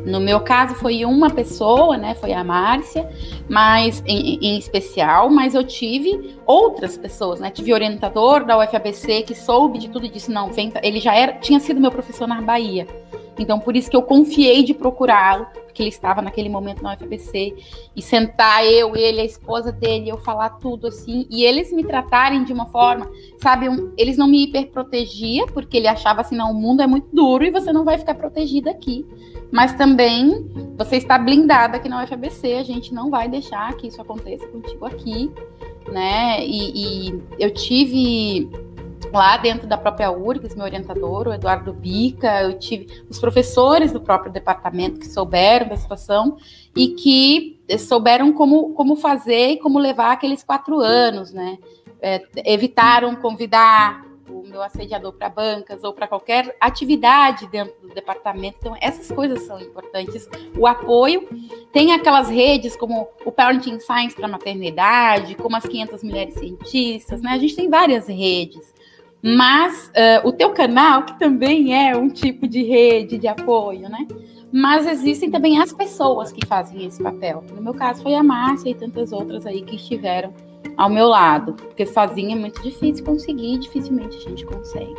No 0.05 0.19
meu 0.19 0.41
caso 0.41 0.75
foi 0.75 1.05
uma 1.05 1.29
pessoa, 1.29 1.97
né? 1.97 2.13
Foi 2.13 2.33
a 2.33 2.43
Márcia, 2.43 3.09
mas 3.49 4.03
em, 4.05 4.37
em, 4.41 4.57
especial, 4.57 5.29
mas 5.29 5.55
eu 5.55 5.63
tive 5.63 6.35
outras 6.45 6.97
pessoas, 6.97 7.39
né? 7.39 7.49
Tive 7.49 7.73
orientador 7.73 8.45
da 8.45 8.57
UFABC 8.57 9.23
que 9.23 9.33
soube 9.33 9.79
de 9.79 9.89
tudo 9.89 10.05
e 10.05 10.09
disse, 10.09 10.29
não, 10.29 10.51
vem, 10.51 10.71
ele 10.83 10.99
já 10.99 11.15
era, 11.15 11.33
tinha 11.33 11.59
sido 11.59 11.79
meu 11.79 11.91
professor 11.91 12.27
na 12.27 12.41
Bahia. 12.41 12.85
Então, 13.37 13.59
por 13.59 13.75
isso 13.75 13.89
que 13.89 13.95
eu 13.95 14.03
confiei 14.03 14.63
de 14.63 14.73
procurá-lo, 14.73 15.47
porque 15.63 15.81
ele 15.81 15.89
estava 15.89 16.21
naquele 16.21 16.49
momento 16.49 16.83
na 16.83 16.93
UFBC, 16.93 17.55
e 17.95 18.01
sentar 18.01 18.65
eu, 18.65 18.95
ele, 18.95 19.21
a 19.21 19.25
esposa 19.25 19.71
dele, 19.71 20.09
eu 20.09 20.17
falar 20.17 20.51
tudo 20.51 20.87
assim, 20.87 21.25
e 21.29 21.43
eles 21.43 21.71
me 21.71 21.83
tratarem 21.83 22.43
de 22.43 22.53
uma 22.53 22.67
forma, 22.67 23.09
sabe, 23.41 23.67
um, 23.67 23.91
eles 23.97 24.17
não 24.17 24.27
me 24.27 24.43
hiperprotegia, 24.43 25.47
porque 25.47 25.77
ele 25.77 25.87
achava 25.87 26.21
assim, 26.21 26.35
não, 26.35 26.51
o 26.51 26.53
mundo 26.53 26.81
é 26.81 26.87
muito 26.87 27.07
duro 27.11 27.43
e 27.43 27.51
você 27.51 27.73
não 27.73 27.83
vai 27.83 27.97
ficar 27.97 28.13
protegida 28.13 28.69
aqui. 28.69 29.05
Mas 29.51 29.73
também 29.73 30.49
você 30.77 30.97
está 30.97 31.17
blindada 31.17 31.77
aqui 31.77 31.87
na 31.87 32.03
UFBC, 32.03 32.53
a 32.53 32.63
gente 32.63 32.93
não 32.93 33.09
vai 33.09 33.27
deixar 33.27 33.75
que 33.75 33.87
isso 33.87 34.01
aconteça 34.01 34.47
contigo 34.47 34.85
aqui, 34.85 35.31
né? 35.91 36.43
E, 36.43 37.09
e 37.09 37.23
eu 37.37 37.51
tive 37.53 38.49
lá 39.11 39.37
dentro 39.37 39.67
da 39.67 39.77
própria 39.77 40.11
URGS, 40.11 40.55
meu 40.55 40.65
orientador, 40.65 41.27
o 41.27 41.33
Eduardo 41.33 41.73
Bica, 41.73 42.43
eu 42.43 42.57
tive 42.57 43.03
os 43.09 43.19
professores 43.19 43.91
do 43.91 44.01
próprio 44.01 44.31
departamento 44.31 44.99
que 44.99 45.07
souberam 45.07 45.67
da 45.67 45.77
situação 45.77 46.37
e 46.75 46.89
que 46.89 47.59
souberam 47.77 48.33
como, 48.33 48.73
como 48.73 48.95
fazer 48.95 49.51
e 49.51 49.57
como 49.57 49.79
levar 49.79 50.11
aqueles 50.11 50.43
quatro 50.43 50.79
anos, 50.79 51.31
né? 51.31 51.57
É, 52.01 52.21
evitaram 52.45 53.15
convidar 53.15 54.03
o 54.29 54.47
meu 54.47 54.61
assediador 54.61 55.13
para 55.13 55.29
bancas 55.29 55.83
ou 55.83 55.93
para 55.93 56.07
qualquer 56.07 56.55
atividade 56.59 57.47
dentro 57.47 57.73
do 57.81 57.93
departamento. 57.93 58.57
Então, 58.59 58.75
essas 58.81 59.11
coisas 59.11 59.41
são 59.43 59.59
importantes. 59.59 60.27
O 60.57 60.65
apoio 60.65 61.27
tem 61.71 61.93
aquelas 61.93 62.29
redes 62.29 62.75
como 62.75 63.07
o 63.25 63.31
Parenting 63.31 63.79
Science 63.79 64.15
para 64.15 64.27
maternidade, 64.27 65.35
como 65.35 65.55
as 65.55 65.65
500 65.65 66.03
mulheres 66.03 66.33
cientistas, 66.35 67.21
né? 67.21 67.31
A 67.31 67.37
gente 67.37 67.55
tem 67.55 67.69
várias 67.69 68.07
redes. 68.07 68.73
Mas 69.23 69.87
uh, 69.87 70.27
o 70.27 70.33
teu 70.33 70.49
canal, 70.49 71.03
que 71.03 71.17
também 71.17 71.73
é 71.73 71.95
um 71.95 72.09
tipo 72.09 72.45
de 72.45 72.61
rede 72.61 73.17
de 73.17 73.25
apoio, 73.25 73.87
né? 73.87 74.05
Mas 74.51 74.85
existem 74.85 75.31
também 75.31 75.61
as 75.61 75.71
pessoas 75.71 76.33
que 76.33 76.45
fazem 76.45 76.85
esse 76.85 77.01
papel. 77.01 77.41
No 77.55 77.61
meu 77.61 77.73
caso 77.73 78.03
foi 78.03 78.15
a 78.15 78.21
Márcia 78.21 78.71
e 78.71 78.75
tantas 78.75 79.13
outras 79.13 79.45
aí 79.45 79.61
que 79.61 79.77
estiveram 79.77 80.33
ao 80.75 80.89
meu 80.89 81.07
lado. 81.07 81.53
Porque 81.53 81.85
sozinha 81.85 82.35
é 82.35 82.39
muito 82.39 82.61
difícil 82.61 83.05
conseguir, 83.05 83.59
dificilmente 83.59 84.17
a 84.17 84.29
gente 84.29 84.45
consegue. 84.45 84.93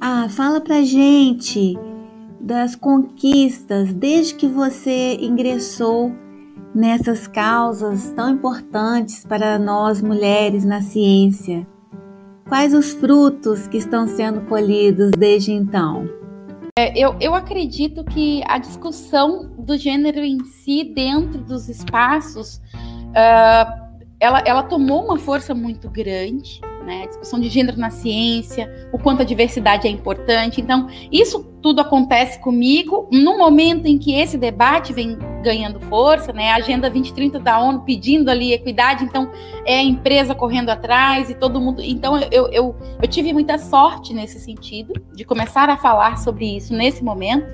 Ah, 0.00 0.28
fala 0.28 0.60
pra 0.60 0.82
gente 0.82 1.78
das 2.44 2.76
conquistas 2.76 3.90
desde 3.94 4.34
que 4.34 4.46
você 4.46 5.16
ingressou 5.18 6.12
nessas 6.74 7.26
causas 7.26 8.12
tão 8.12 8.30
importantes 8.30 9.24
para 9.24 9.58
nós 9.58 10.02
mulheres 10.02 10.62
na 10.62 10.82
ciência? 10.82 11.66
Quais 12.46 12.74
os 12.74 12.92
frutos 12.92 13.66
que 13.66 13.78
estão 13.78 14.06
sendo 14.06 14.42
colhidos 14.42 15.12
desde 15.12 15.52
então? 15.52 16.06
É, 16.78 16.92
eu, 16.98 17.16
eu 17.18 17.34
acredito 17.34 18.04
que 18.04 18.42
a 18.46 18.58
discussão 18.58 19.50
do 19.58 19.78
gênero 19.78 20.18
em 20.18 20.44
si 20.44 20.84
dentro 20.84 21.40
dos 21.40 21.70
espaços 21.70 22.56
uh, 22.56 23.83
ela, 24.24 24.42
ela 24.46 24.62
tomou 24.62 25.04
uma 25.04 25.18
força 25.18 25.54
muito 25.54 25.90
grande 25.90 26.60
né? 26.84 27.02
A 27.04 27.06
discussão 27.06 27.40
de 27.40 27.48
gênero 27.48 27.78
na 27.78 27.90
ciência, 27.90 28.70
o 28.92 28.98
quanto 28.98 29.22
a 29.22 29.24
diversidade 29.24 29.88
é 29.88 29.90
importante. 29.90 30.60
Então, 30.60 30.88
isso 31.10 31.42
tudo 31.62 31.80
acontece 31.80 32.38
comigo 32.40 33.08
no 33.10 33.38
momento 33.38 33.86
em 33.86 33.96
que 33.98 34.14
esse 34.14 34.36
debate 34.36 34.92
vem 34.92 35.18
ganhando 35.42 35.80
força, 35.80 36.32
né? 36.32 36.50
A 36.50 36.56
Agenda 36.56 36.90
2030 36.90 37.38
da 37.40 37.58
ONU 37.58 37.80
pedindo 37.80 38.30
ali 38.30 38.52
equidade, 38.52 39.04
então 39.04 39.30
é 39.64 39.78
a 39.78 39.82
empresa 39.82 40.34
correndo 40.34 40.68
atrás 40.68 41.30
e 41.30 41.34
todo 41.34 41.60
mundo. 41.60 41.80
Então, 41.82 42.18
eu, 42.30 42.48
eu, 42.48 42.76
eu 43.00 43.08
tive 43.08 43.32
muita 43.32 43.58
sorte 43.58 44.12
nesse 44.12 44.38
sentido, 44.38 44.92
de 45.14 45.24
começar 45.24 45.68
a 45.70 45.76
falar 45.76 46.18
sobre 46.18 46.56
isso 46.56 46.74
nesse 46.74 47.02
momento, 47.02 47.46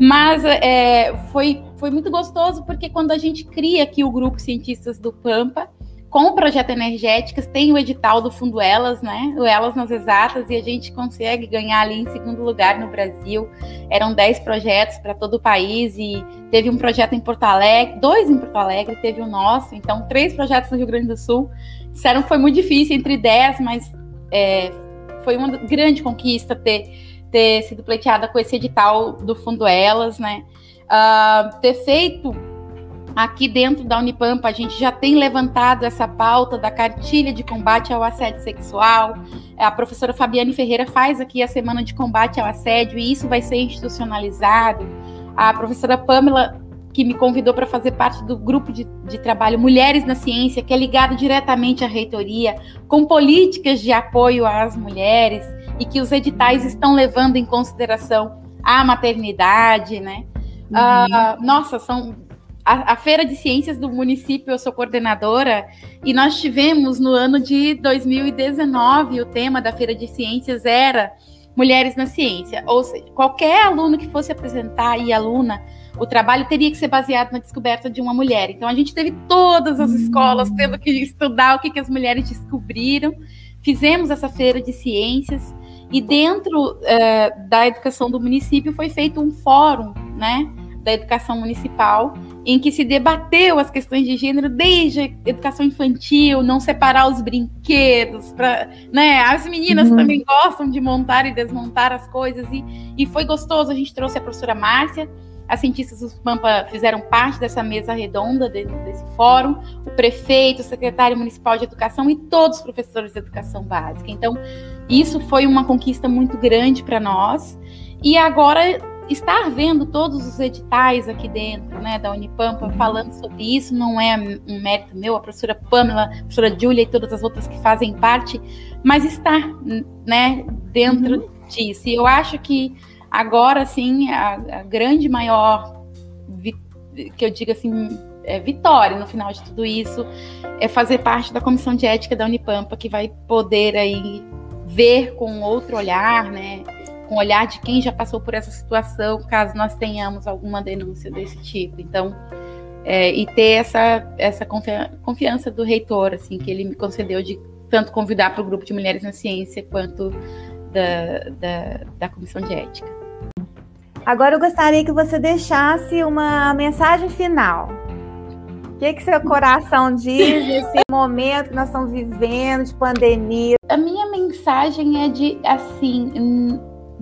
mas 0.00 0.44
é, 0.44 1.16
foi, 1.32 1.62
foi 1.76 1.90
muito 1.90 2.10
gostoso 2.10 2.64
porque 2.64 2.88
quando 2.88 3.12
a 3.12 3.18
gente 3.18 3.44
cria 3.44 3.84
aqui 3.84 4.02
o 4.02 4.10
grupo 4.10 4.40
Cientistas 4.40 4.98
do 4.98 5.12
Pampa, 5.12 5.68
com 6.14 6.26
o 6.26 6.32
projeto 6.32 6.70
Energéticas, 6.70 7.44
tem 7.44 7.72
o 7.72 7.76
edital 7.76 8.22
do 8.22 8.30
Fundo 8.30 8.60
Elas, 8.60 9.02
né? 9.02 9.34
O 9.36 9.44
Elas 9.44 9.74
nas 9.74 9.90
Exatas, 9.90 10.48
e 10.48 10.54
a 10.54 10.62
gente 10.62 10.92
consegue 10.92 11.44
ganhar 11.44 11.80
ali 11.80 12.02
em 12.02 12.06
segundo 12.08 12.40
lugar 12.40 12.78
no 12.78 12.86
Brasil. 12.86 13.48
Eram 13.90 14.14
10 14.14 14.38
projetos 14.38 14.96
para 14.98 15.12
todo 15.12 15.34
o 15.34 15.40
país, 15.40 15.98
e 15.98 16.24
teve 16.52 16.70
um 16.70 16.78
projeto 16.78 17.14
em 17.14 17.18
Porto 17.18 17.42
Alegre, 17.42 17.98
dois 17.98 18.30
em 18.30 18.38
Porto 18.38 18.54
Alegre, 18.54 18.94
teve 19.02 19.20
o 19.20 19.26
nosso, 19.26 19.74
então 19.74 20.06
três 20.06 20.32
projetos 20.32 20.70
no 20.70 20.76
Rio 20.76 20.86
Grande 20.86 21.08
do 21.08 21.16
Sul. 21.16 21.50
Disseram 21.90 22.22
que 22.22 22.28
foi 22.28 22.38
muito 22.38 22.54
difícil, 22.54 22.94
entre 22.94 23.16
10, 23.16 23.58
mas 23.58 23.92
é, 24.30 24.70
foi 25.24 25.36
uma 25.36 25.48
grande 25.48 26.00
conquista 26.00 26.54
ter, 26.54 26.92
ter 27.32 27.62
sido 27.62 27.82
pleiteada 27.82 28.28
com 28.28 28.38
esse 28.38 28.54
edital 28.54 29.14
do 29.14 29.34
Fundo 29.34 29.66
Elas, 29.66 30.20
né? 30.20 30.44
Uh, 30.84 31.60
ter 31.60 31.74
feito 31.84 32.53
Aqui 33.14 33.46
dentro 33.46 33.84
da 33.84 33.98
Unipampa, 33.98 34.48
a 34.48 34.52
gente 34.52 34.78
já 34.78 34.90
tem 34.90 35.14
levantado 35.14 35.84
essa 35.84 36.08
pauta 36.08 36.58
da 36.58 36.68
cartilha 36.68 37.32
de 37.32 37.44
combate 37.44 37.92
ao 37.92 38.02
assédio 38.02 38.40
sexual. 38.40 39.14
A 39.56 39.70
professora 39.70 40.12
Fabiane 40.12 40.52
Ferreira 40.52 40.84
faz 40.84 41.20
aqui 41.20 41.40
a 41.40 41.46
semana 41.46 41.84
de 41.84 41.94
combate 41.94 42.40
ao 42.40 42.46
assédio 42.46 42.98
e 42.98 43.12
isso 43.12 43.28
vai 43.28 43.40
ser 43.40 43.56
institucionalizado. 43.56 44.84
A 45.36 45.54
professora 45.54 45.96
Pamela, 45.96 46.60
que 46.92 47.04
me 47.04 47.14
convidou 47.14 47.54
para 47.54 47.66
fazer 47.66 47.92
parte 47.92 48.24
do 48.24 48.36
grupo 48.36 48.72
de, 48.72 48.84
de 49.08 49.18
trabalho 49.18 49.60
Mulheres 49.60 50.04
na 50.04 50.16
Ciência, 50.16 50.62
que 50.62 50.74
é 50.74 50.76
ligado 50.76 51.14
diretamente 51.14 51.84
à 51.84 51.86
reitoria, 51.86 52.56
com 52.88 53.04
políticas 53.04 53.80
de 53.80 53.92
apoio 53.92 54.44
às 54.44 54.76
mulheres 54.76 55.46
e 55.78 55.84
que 55.84 56.00
os 56.00 56.10
editais 56.10 56.64
estão 56.64 56.94
levando 56.94 57.36
em 57.36 57.44
consideração 57.44 58.42
a 58.60 58.84
maternidade, 58.84 60.00
né? 60.00 60.24
Uhum. 60.70 60.78
Uh, 60.78 61.46
nossa, 61.46 61.78
são 61.78 62.23
a, 62.64 62.92
a, 62.92 62.96
Feira 62.96 63.24
de 63.24 63.36
Ciências 63.36 63.78
do 63.78 63.90
município, 63.90 64.50
eu 64.52 64.58
sou 64.58 64.72
coordenadora, 64.72 65.68
e 66.04 66.14
nós 66.14 66.40
tivemos 66.40 66.98
no 66.98 67.10
ano 67.10 67.38
de 67.38 67.74
2019, 67.74 69.20
o 69.20 69.26
tema 69.26 69.60
da 69.60 69.72
Feira 69.72 69.94
de 69.94 70.06
Ciências 70.06 70.64
era 70.64 71.12
Mulheres 71.54 71.94
na 71.94 72.06
Ciência. 72.06 72.64
Ou 72.66 72.82
seja, 72.82 73.04
qualquer 73.14 73.66
aluno 73.66 73.98
que 73.98 74.08
fosse 74.08 74.32
apresentar 74.32 74.96
e 74.98 75.12
aluna, 75.12 75.62
o 75.98 76.06
trabalho 76.06 76.46
teria 76.48 76.70
que 76.70 76.76
ser 76.76 76.88
baseado 76.88 77.32
na 77.32 77.38
descoberta 77.38 77.90
de 77.90 78.00
uma 78.00 78.14
mulher. 78.14 78.50
Então 78.50 78.66
a 78.66 78.74
gente 78.74 78.94
teve 78.94 79.12
todas 79.28 79.78
as 79.78 79.90
escolas 79.92 80.50
tendo 80.50 80.78
que 80.78 80.90
estudar 80.90 81.56
o 81.56 81.60
que, 81.60 81.70
que 81.70 81.78
as 81.78 81.88
mulheres 81.88 82.28
descobriram. 82.28 83.14
Fizemos 83.62 84.10
essa 84.10 84.28
feira 84.28 84.60
de 84.60 84.72
ciências 84.72 85.54
e 85.92 86.00
dentro 86.00 86.72
uh, 86.72 87.48
da 87.48 87.66
educação 87.66 88.10
do 88.10 88.18
município 88.18 88.72
foi 88.72 88.88
feito 88.88 89.20
um 89.20 89.30
fórum, 89.30 89.94
né? 90.16 90.50
da 90.84 90.92
educação 90.92 91.40
municipal, 91.40 92.14
em 92.44 92.58
que 92.58 92.70
se 92.70 92.84
debateu 92.84 93.58
as 93.58 93.70
questões 93.70 94.04
de 94.04 94.16
gênero 94.16 94.48
desde 94.48 95.16
educação 95.24 95.64
infantil, 95.64 96.42
não 96.42 96.60
separar 96.60 97.08
os 97.08 97.22
brinquedos, 97.22 98.32
para, 98.32 98.68
né? 98.92 99.20
As 99.20 99.46
meninas 99.46 99.90
uhum. 99.90 99.96
também 99.96 100.22
gostam 100.24 100.70
de 100.70 100.80
montar 100.80 101.26
e 101.26 101.32
desmontar 101.32 101.92
as 101.92 102.06
coisas 102.08 102.46
e, 102.52 102.64
e 102.98 103.06
foi 103.06 103.24
gostoso. 103.24 103.70
A 103.70 103.74
gente 103.74 103.94
trouxe 103.94 104.18
a 104.18 104.20
professora 104.20 104.54
Márcia, 104.54 105.08
as 105.48 105.60
cientistas 105.60 106.00
do 106.00 106.20
Pampa 106.22 106.66
fizeram 106.70 107.00
parte 107.00 107.38
dessa 107.38 107.62
mesa 107.62 107.92
redonda 107.92 108.48
desse 108.48 109.04
fórum, 109.14 109.56
o 109.86 109.90
prefeito, 109.90 110.60
o 110.60 110.64
secretário 110.64 111.16
municipal 111.16 111.58
de 111.58 111.64
educação 111.64 112.08
e 112.10 112.16
todos 112.16 112.58
os 112.58 112.62
professores 112.62 113.12
de 113.12 113.18
educação 113.18 113.62
básica. 113.62 114.10
Então, 114.10 114.36
isso 114.88 115.20
foi 115.20 115.46
uma 115.46 115.64
conquista 115.64 116.08
muito 116.08 116.38
grande 116.38 116.82
para 116.82 116.98
nós. 116.98 117.58
E 118.02 118.16
agora 118.16 118.78
estar 119.08 119.50
vendo 119.50 119.86
todos 119.86 120.26
os 120.26 120.40
editais 120.40 121.08
aqui 121.08 121.28
dentro, 121.28 121.78
né, 121.80 121.98
da 121.98 122.10
Unipampa, 122.12 122.70
falando 122.70 123.12
sobre 123.12 123.56
isso, 123.56 123.74
não 123.74 124.00
é 124.00 124.16
um 124.48 124.60
mérito 124.60 124.96
meu, 124.96 125.16
a 125.16 125.20
professora 125.20 125.54
Pamela, 125.54 126.04
a 126.04 126.18
professora 126.18 126.58
Júlia 126.58 126.82
e 126.82 126.86
todas 126.86 127.12
as 127.12 127.22
outras 127.22 127.46
que 127.46 127.58
fazem 127.58 127.94
parte, 127.94 128.40
mas 128.82 129.04
estar, 129.04 129.40
né, 130.06 130.44
dentro 130.72 131.20
uhum. 131.20 131.48
disso. 131.48 131.88
E 131.88 131.94
eu 131.94 132.06
acho 132.06 132.38
que 132.38 132.74
agora, 133.10 133.66
sim, 133.66 134.10
a, 134.10 134.34
a 134.34 134.62
grande 134.62 135.08
maior, 135.08 135.82
que 137.16 137.24
eu 137.24 137.30
digo 137.30 137.52
assim, 137.52 137.88
é, 138.24 138.40
vitória 138.40 138.98
no 138.98 139.06
final 139.06 139.32
de 139.32 139.42
tudo 139.42 139.64
isso 139.64 140.06
é 140.60 140.66
fazer 140.68 140.98
parte 140.98 141.32
da 141.32 141.40
comissão 141.40 141.74
de 141.74 141.86
ética 141.86 142.16
da 142.16 142.24
Unipampa, 142.24 142.76
que 142.76 142.88
vai 142.88 143.12
poder 143.28 143.76
aí 143.76 144.24
ver 144.66 145.14
com 145.16 145.42
outro 145.42 145.76
olhar, 145.76 146.30
né, 146.30 146.62
com 147.04 147.14
o 147.14 147.18
olhar 147.18 147.46
de 147.46 147.60
quem 147.60 147.80
já 147.80 147.92
passou 147.92 148.20
por 148.20 148.34
essa 148.34 148.50
situação, 148.50 149.22
caso 149.22 149.56
nós 149.56 149.74
tenhamos 149.74 150.26
alguma 150.26 150.62
denúncia 150.62 151.10
desse 151.10 151.38
tipo. 151.42 151.80
Então, 151.80 152.14
é, 152.84 153.10
e 153.10 153.26
ter 153.26 153.52
essa, 153.52 154.06
essa 154.18 154.46
confiança 154.46 155.50
do 155.50 155.62
reitor, 155.62 156.12
assim, 156.12 156.38
que 156.38 156.50
ele 156.50 156.64
me 156.64 156.74
concedeu 156.74 157.22
de 157.22 157.38
tanto 157.70 157.90
convidar 157.92 158.30
para 158.34 158.42
o 158.42 158.44
grupo 158.44 158.64
de 158.64 158.72
mulheres 158.72 159.02
na 159.02 159.12
ciência 159.12 159.62
quanto 159.62 160.10
da, 160.72 161.30
da, 161.40 161.80
da 161.98 162.08
comissão 162.08 162.42
de 162.42 162.52
ética. 162.52 162.88
Agora 164.04 164.34
eu 164.34 164.40
gostaria 164.40 164.84
que 164.84 164.92
você 164.92 165.18
deixasse 165.18 166.04
uma 166.04 166.52
mensagem 166.52 167.08
final. 167.08 167.68
O 168.68 168.76
que, 168.76 168.92
que 168.92 169.02
seu 169.02 169.20
coração 169.20 169.94
diz 169.94 170.46
nesse 170.46 170.80
momento 170.90 171.48
que 171.48 171.54
nós 171.54 171.68
estamos 171.68 171.90
vivendo 171.90 172.64
de 172.64 172.74
pandemia? 172.74 173.56
A 173.68 173.76
minha 173.78 174.10
mensagem 174.10 175.04
é 175.04 175.08
de 175.08 175.38
assim 175.42 176.12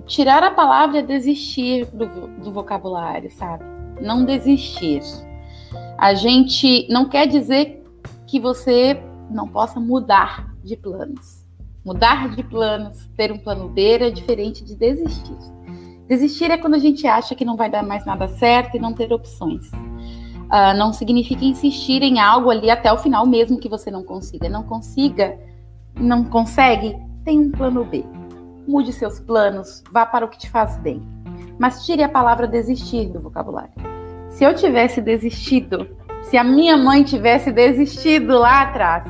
tirar 0.05 0.43
a 0.43 0.51
palavra 0.51 1.01
desistir 1.01 1.85
do, 1.87 2.05
do 2.41 2.51
vocabulário, 2.51 3.31
sabe? 3.31 3.63
Não 4.01 4.25
desistir. 4.25 5.01
A 5.97 6.13
gente 6.13 6.87
não 6.89 7.07
quer 7.07 7.27
dizer 7.27 7.83
que 8.27 8.39
você 8.39 9.01
não 9.29 9.47
possa 9.47 9.79
mudar 9.79 10.53
de 10.63 10.75
planos. 10.75 11.43
Mudar 11.85 12.33
de 12.35 12.43
planos, 12.43 13.09
ter 13.17 13.31
um 13.31 13.37
plano 13.37 13.67
B 13.69 13.97
é 13.99 14.09
diferente 14.09 14.63
de 14.63 14.75
desistir. 14.75 15.37
Desistir 16.07 16.51
é 16.51 16.57
quando 16.57 16.75
a 16.75 16.79
gente 16.79 17.05
acha 17.07 17.35
que 17.35 17.45
não 17.45 17.55
vai 17.55 17.69
dar 17.69 17.83
mais 17.83 18.05
nada 18.05 18.27
certo 18.27 18.75
e 18.75 18.79
não 18.79 18.93
ter 18.93 19.11
opções. 19.11 19.69
Uh, 19.71 20.77
não 20.77 20.93
significa 20.93 21.43
insistir 21.43 22.03
em 22.03 22.19
algo 22.19 22.49
ali 22.49 22.69
até 22.69 22.91
o 22.91 22.97
final, 22.97 23.25
mesmo 23.25 23.59
que 23.59 23.69
você 23.69 23.89
não 23.89 24.03
consiga. 24.03 24.47
Não 24.49 24.63
consiga, 24.63 25.37
não 25.95 26.25
consegue, 26.25 26.95
tem 27.23 27.39
um 27.39 27.51
plano 27.51 27.83
B 27.85 28.05
mude 28.67 28.93
seus 28.93 29.19
planos, 29.19 29.83
vá 29.91 30.05
para 30.05 30.25
o 30.25 30.29
que 30.29 30.37
te 30.37 30.49
faz 30.49 30.77
bem. 30.77 31.01
Mas 31.59 31.85
tire 31.85 32.03
a 32.03 32.09
palavra 32.09 32.47
desistir 32.47 33.09
do 33.09 33.19
vocabulário. 33.19 33.73
Se 34.29 34.43
eu 34.43 34.55
tivesse 34.55 35.01
desistido, 35.01 35.87
se 36.23 36.37
a 36.37 36.43
minha 36.43 36.75
mãe 36.77 37.03
tivesse 37.03 37.51
desistido 37.51 38.37
lá 38.37 38.61
atrás, 38.63 39.05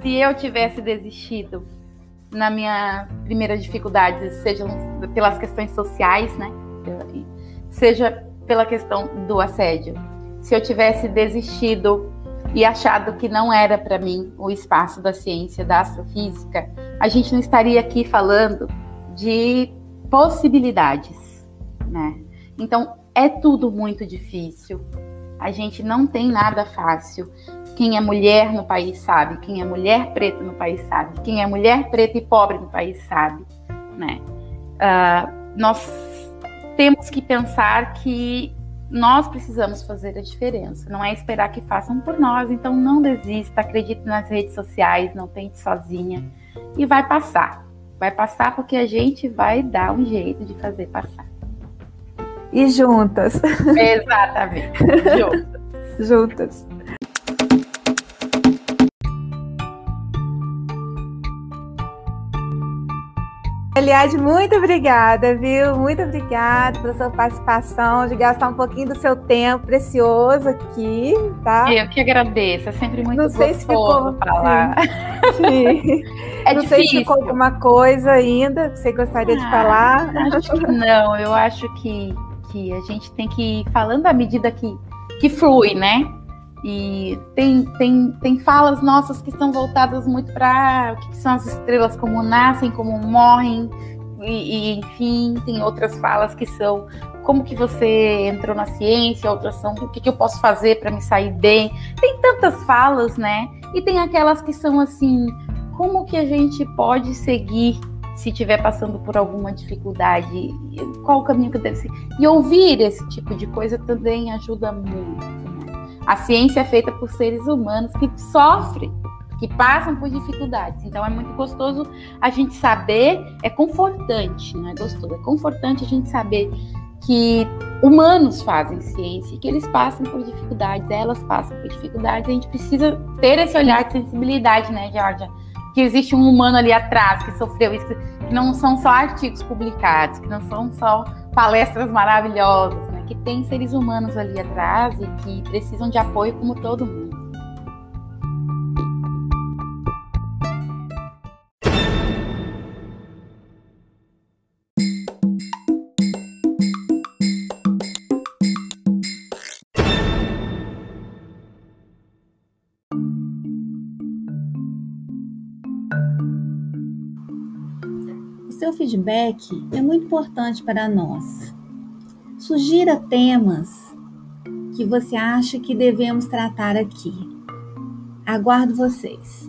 se 0.00 0.14
eu 0.14 0.34
tivesse 0.34 0.80
desistido 0.80 1.66
na 2.30 2.50
minha 2.50 3.08
primeira 3.24 3.56
dificuldade, 3.56 4.30
seja 4.42 4.64
pelas 5.14 5.38
questões 5.38 5.70
sociais, 5.72 6.36
né? 6.38 6.50
Seja 7.70 8.26
pela 8.46 8.66
questão 8.66 9.08
do 9.26 9.40
assédio. 9.40 9.94
Se 10.40 10.54
eu 10.54 10.60
tivesse 10.60 11.08
desistido 11.08 12.11
e 12.54 12.64
achado 12.64 13.16
que 13.16 13.28
não 13.28 13.52
era 13.52 13.78
para 13.78 13.98
mim 13.98 14.32
o 14.36 14.50
espaço 14.50 15.00
da 15.00 15.12
ciência, 15.12 15.64
da 15.64 15.80
astrofísica, 15.80 16.70
a 17.00 17.08
gente 17.08 17.32
não 17.32 17.40
estaria 17.40 17.80
aqui 17.80 18.04
falando 18.04 18.68
de 19.14 19.72
possibilidades, 20.10 21.46
né? 21.86 22.18
Então 22.58 22.94
é 23.14 23.28
tudo 23.28 23.70
muito 23.70 24.06
difícil. 24.06 24.80
A 25.38 25.50
gente 25.50 25.82
não 25.82 26.06
tem 26.06 26.30
nada 26.30 26.64
fácil. 26.64 27.30
Quem 27.74 27.96
é 27.96 28.00
mulher 28.00 28.52
no 28.52 28.64
país 28.64 28.98
sabe, 28.98 29.38
quem 29.38 29.60
é 29.60 29.64
mulher 29.64 30.12
preta 30.12 30.42
no 30.42 30.52
país 30.52 30.80
sabe, 30.82 31.20
quem 31.22 31.42
é 31.42 31.46
mulher 31.46 31.90
preta 31.90 32.18
e 32.18 32.20
pobre 32.20 32.58
no 32.58 32.68
país 32.68 33.02
sabe, 33.04 33.44
né? 33.96 34.20
Uh, 34.74 35.42
nós 35.56 35.90
temos 36.76 37.08
que 37.08 37.22
pensar 37.22 37.94
que 37.94 38.54
nós 38.92 39.26
precisamos 39.26 39.82
fazer 39.82 40.18
a 40.18 40.22
diferença, 40.22 40.88
não 40.90 41.02
é 41.02 41.14
esperar 41.14 41.50
que 41.50 41.62
façam 41.62 41.98
por 42.00 42.20
nós. 42.20 42.50
Então 42.50 42.76
não 42.76 43.00
desista, 43.00 43.62
acredite 43.62 44.02
nas 44.04 44.28
redes 44.28 44.54
sociais, 44.54 45.14
não 45.14 45.26
tente 45.26 45.58
sozinha 45.58 46.22
e 46.76 46.84
vai 46.84 47.08
passar. 47.08 47.66
Vai 47.98 48.10
passar 48.10 48.54
porque 48.54 48.76
a 48.76 48.86
gente 48.86 49.28
vai 49.28 49.62
dar 49.62 49.92
um 49.92 50.04
jeito 50.04 50.44
de 50.44 50.54
fazer 50.60 50.88
passar. 50.88 51.24
E 52.52 52.68
juntas. 52.68 53.40
Exatamente. 53.42 54.78
juntas. 55.16 56.06
juntas. 56.06 56.66
Eliade, 63.74 64.18
muito 64.18 64.54
obrigada, 64.54 65.34
viu? 65.34 65.74
Muito 65.78 66.02
obrigada 66.02 66.78
pela 66.78 66.92
sua 66.92 67.08
participação, 67.08 68.06
de 68.06 68.14
gastar 68.16 68.48
um 68.48 68.54
pouquinho 68.54 68.88
do 68.88 68.96
seu 68.98 69.16
tempo 69.16 69.64
precioso 69.64 70.46
aqui, 70.46 71.14
tá? 71.42 71.72
Eu 71.72 71.88
que 71.88 71.98
agradeço, 71.98 72.68
é 72.68 72.72
sempre 72.72 73.02
muito 73.02 73.16
Não 73.22 73.30
sei 73.30 73.54
se 73.54 73.60
ficou, 73.60 74.14
falar. 74.18 74.76
Sim. 75.36 76.02
É 76.44 76.54
não 76.54 76.62
difícil. 76.62 76.76
sei 76.76 76.88
se 76.88 76.96
ficou 76.98 77.14
alguma 77.22 77.52
coisa 77.52 78.10
ainda 78.10 78.68
que 78.70 78.80
você 78.80 78.92
gostaria 78.92 79.36
ah, 79.36 79.38
de 79.38 79.50
falar. 79.50 80.12
Acho 80.34 80.52
que 80.52 80.66
não, 80.66 81.16
eu 81.16 81.32
acho 81.32 81.72
que, 81.74 82.12
que 82.50 82.72
a 82.72 82.80
gente 82.80 83.12
tem 83.12 83.28
que 83.28 83.60
ir 83.60 83.70
falando 83.70 84.04
à 84.06 84.12
medida 84.12 84.50
que, 84.50 84.76
que 85.20 85.28
flui, 85.28 85.72
né? 85.72 86.04
E 86.64 87.18
tem, 87.34 87.64
tem, 87.76 88.12
tem 88.20 88.38
falas 88.38 88.80
nossas 88.82 89.20
que 89.20 89.32
são 89.32 89.50
voltadas 89.50 90.06
muito 90.06 90.32
para 90.32 90.94
o 90.96 91.08
que 91.08 91.16
são 91.16 91.34
as 91.34 91.46
estrelas, 91.46 91.96
como 91.96 92.22
nascem, 92.22 92.70
como 92.70 92.98
morrem, 92.98 93.68
e, 94.22 94.74
e, 94.74 94.78
enfim, 94.78 95.34
tem 95.44 95.62
outras 95.62 95.98
falas 95.98 96.34
que 96.34 96.46
são 96.46 96.86
como 97.24 97.44
que 97.44 97.54
você 97.54 98.28
entrou 98.28 98.54
na 98.54 98.66
ciência, 98.66 99.30
outras 99.30 99.56
são 99.56 99.74
o 99.74 99.88
que, 99.88 100.00
que 100.00 100.08
eu 100.08 100.12
posso 100.12 100.40
fazer 100.40 100.80
para 100.80 100.90
me 100.90 101.00
sair 101.00 101.32
bem. 101.32 101.72
Tem 102.00 102.20
tantas 102.20 102.62
falas, 102.64 103.16
né? 103.16 103.48
E 103.74 103.82
tem 103.82 103.98
aquelas 103.98 104.42
que 104.42 104.52
são 104.52 104.80
assim, 104.80 105.26
como 105.76 106.04
que 106.04 106.16
a 106.16 106.24
gente 106.24 106.64
pode 106.76 107.14
seguir 107.14 107.78
se 108.16 108.28
estiver 108.28 108.62
passando 108.62 108.98
por 109.00 109.16
alguma 109.16 109.52
dificuldade, 109.52 110.50
qual 111.04 111.20
o 111.20 111.24
caminho 111.24 111.50
que 111.50 111.58
deve 111.58 111.76
ser. 111.76 111.90
E 112.20 112.26
ouvir 112.26 112.80
esse 112.80 113.06
tipo 113.08 113.34
de 113.34 113.46
coisa 113.46 113.78
também 113.78 114.32
ajuda 114.32 114.70
muito. 114.70 115.41
A 116.06 116.16
ciência 116.16 116.60
é 116.60 116.64
feita 116.64 116.90
por 116.92 117.10
seres 117.10 117.46
humanos 117.46 117.92
que 117.92 118.10
sofrem, 118.16 118.92
que 119.38 119.48
passam 119.48 119.96
por 119.96 120.08
dificuldades. 120.08 120.84
Então 120.84 121.04
é 121.04 121.10
muito 121.10 121.32
gostoso 121.34 121.88
a 122.20 122.30
gente 122.30 122.54
saber, 122.54 123.24
é 123.42 123.50
confortante, 123.50 124.56
não 124.56 124.68
é 124.68 124.74
gostoso, 124.74 125.14
é 125.14 125.18
confortante 125.18 125.84
a 125.84 125.86
gente 125.86 126.08
saber 126.08 126.50
que 127.04 127.46
humanos 127.82 128.42
fazem 128.42 128.80
ciência, 128.80 129.36
que 129.38 129.48
eles 129.48 129.66
passam 129.68 130.06
por 130.06 130.22
dificuldades, 130.22 130.88
elas 130.90 131.22
passam 131.24 131.56
por 131.58 131.68
dificuldades. 131.68 132.28
A 132.28 132.32
gente 132.32 132.48
precisa 132.48 133.00
ter 133.20 133.38
esse 133.40 133.56
olhar 133.56 133.84
de 133.84 133.92
sensibilidade, 133.92 134.72
né, 134.72 134.90
Georgia? 134.92 135.28
Que 135.74 135.80
existe 135.80 136.14
um 136.14 136.28
humano 136.28 136.58
ali 136.58 136.72
atrás 136.72 137.24
que 137.24 137.32
sofreu 137.32 137.74
isso, 137.74 137.86
que 137.86 138.32
não 138.32 138.54
são 138.54 138.76
só 138.76 138.90
artigos 138.90 139.42
publicados, 139.42 140.20
que 140.20 140.28
não 140.28 140.40
são 140.42 140.72
só 140.72 141.04
palestras 141.34 141.90
maravilhosas? 141.90 142.91
Que 143.12 143.18
tem 143.18 143.44
seres 143.44 143.74
humanos 143.74 144.16
ali 144.16 144.40
atrás 144.40 144.98
e 144.98 145.06
que 145.22 145.42
precisam 145.42 145.90
de 145.90 145.98
apoio 145.98 146.32
como 146.32 146.54
todo 146.54 146.86
mundo. 146.86 147.12
seu 168.58 168.72
feedback 168.72 169.50
é 169.72 169.82
muito 169.82 170.06
importante 170.06 170.62
para 170.62 170.88
nós 170.88 171.52
sugira 172.42 172.96
temas 172.96 173.94
que 174.76 174.84
você 174.84 175.14
acha 175.14 175.60
que 175.60 175.76
devemos 175.76 176.26
tratar 176.26 176.76
aqui. 176.76 177.14
Aguardo 178.26 178.74
vocês. 178.74 179.48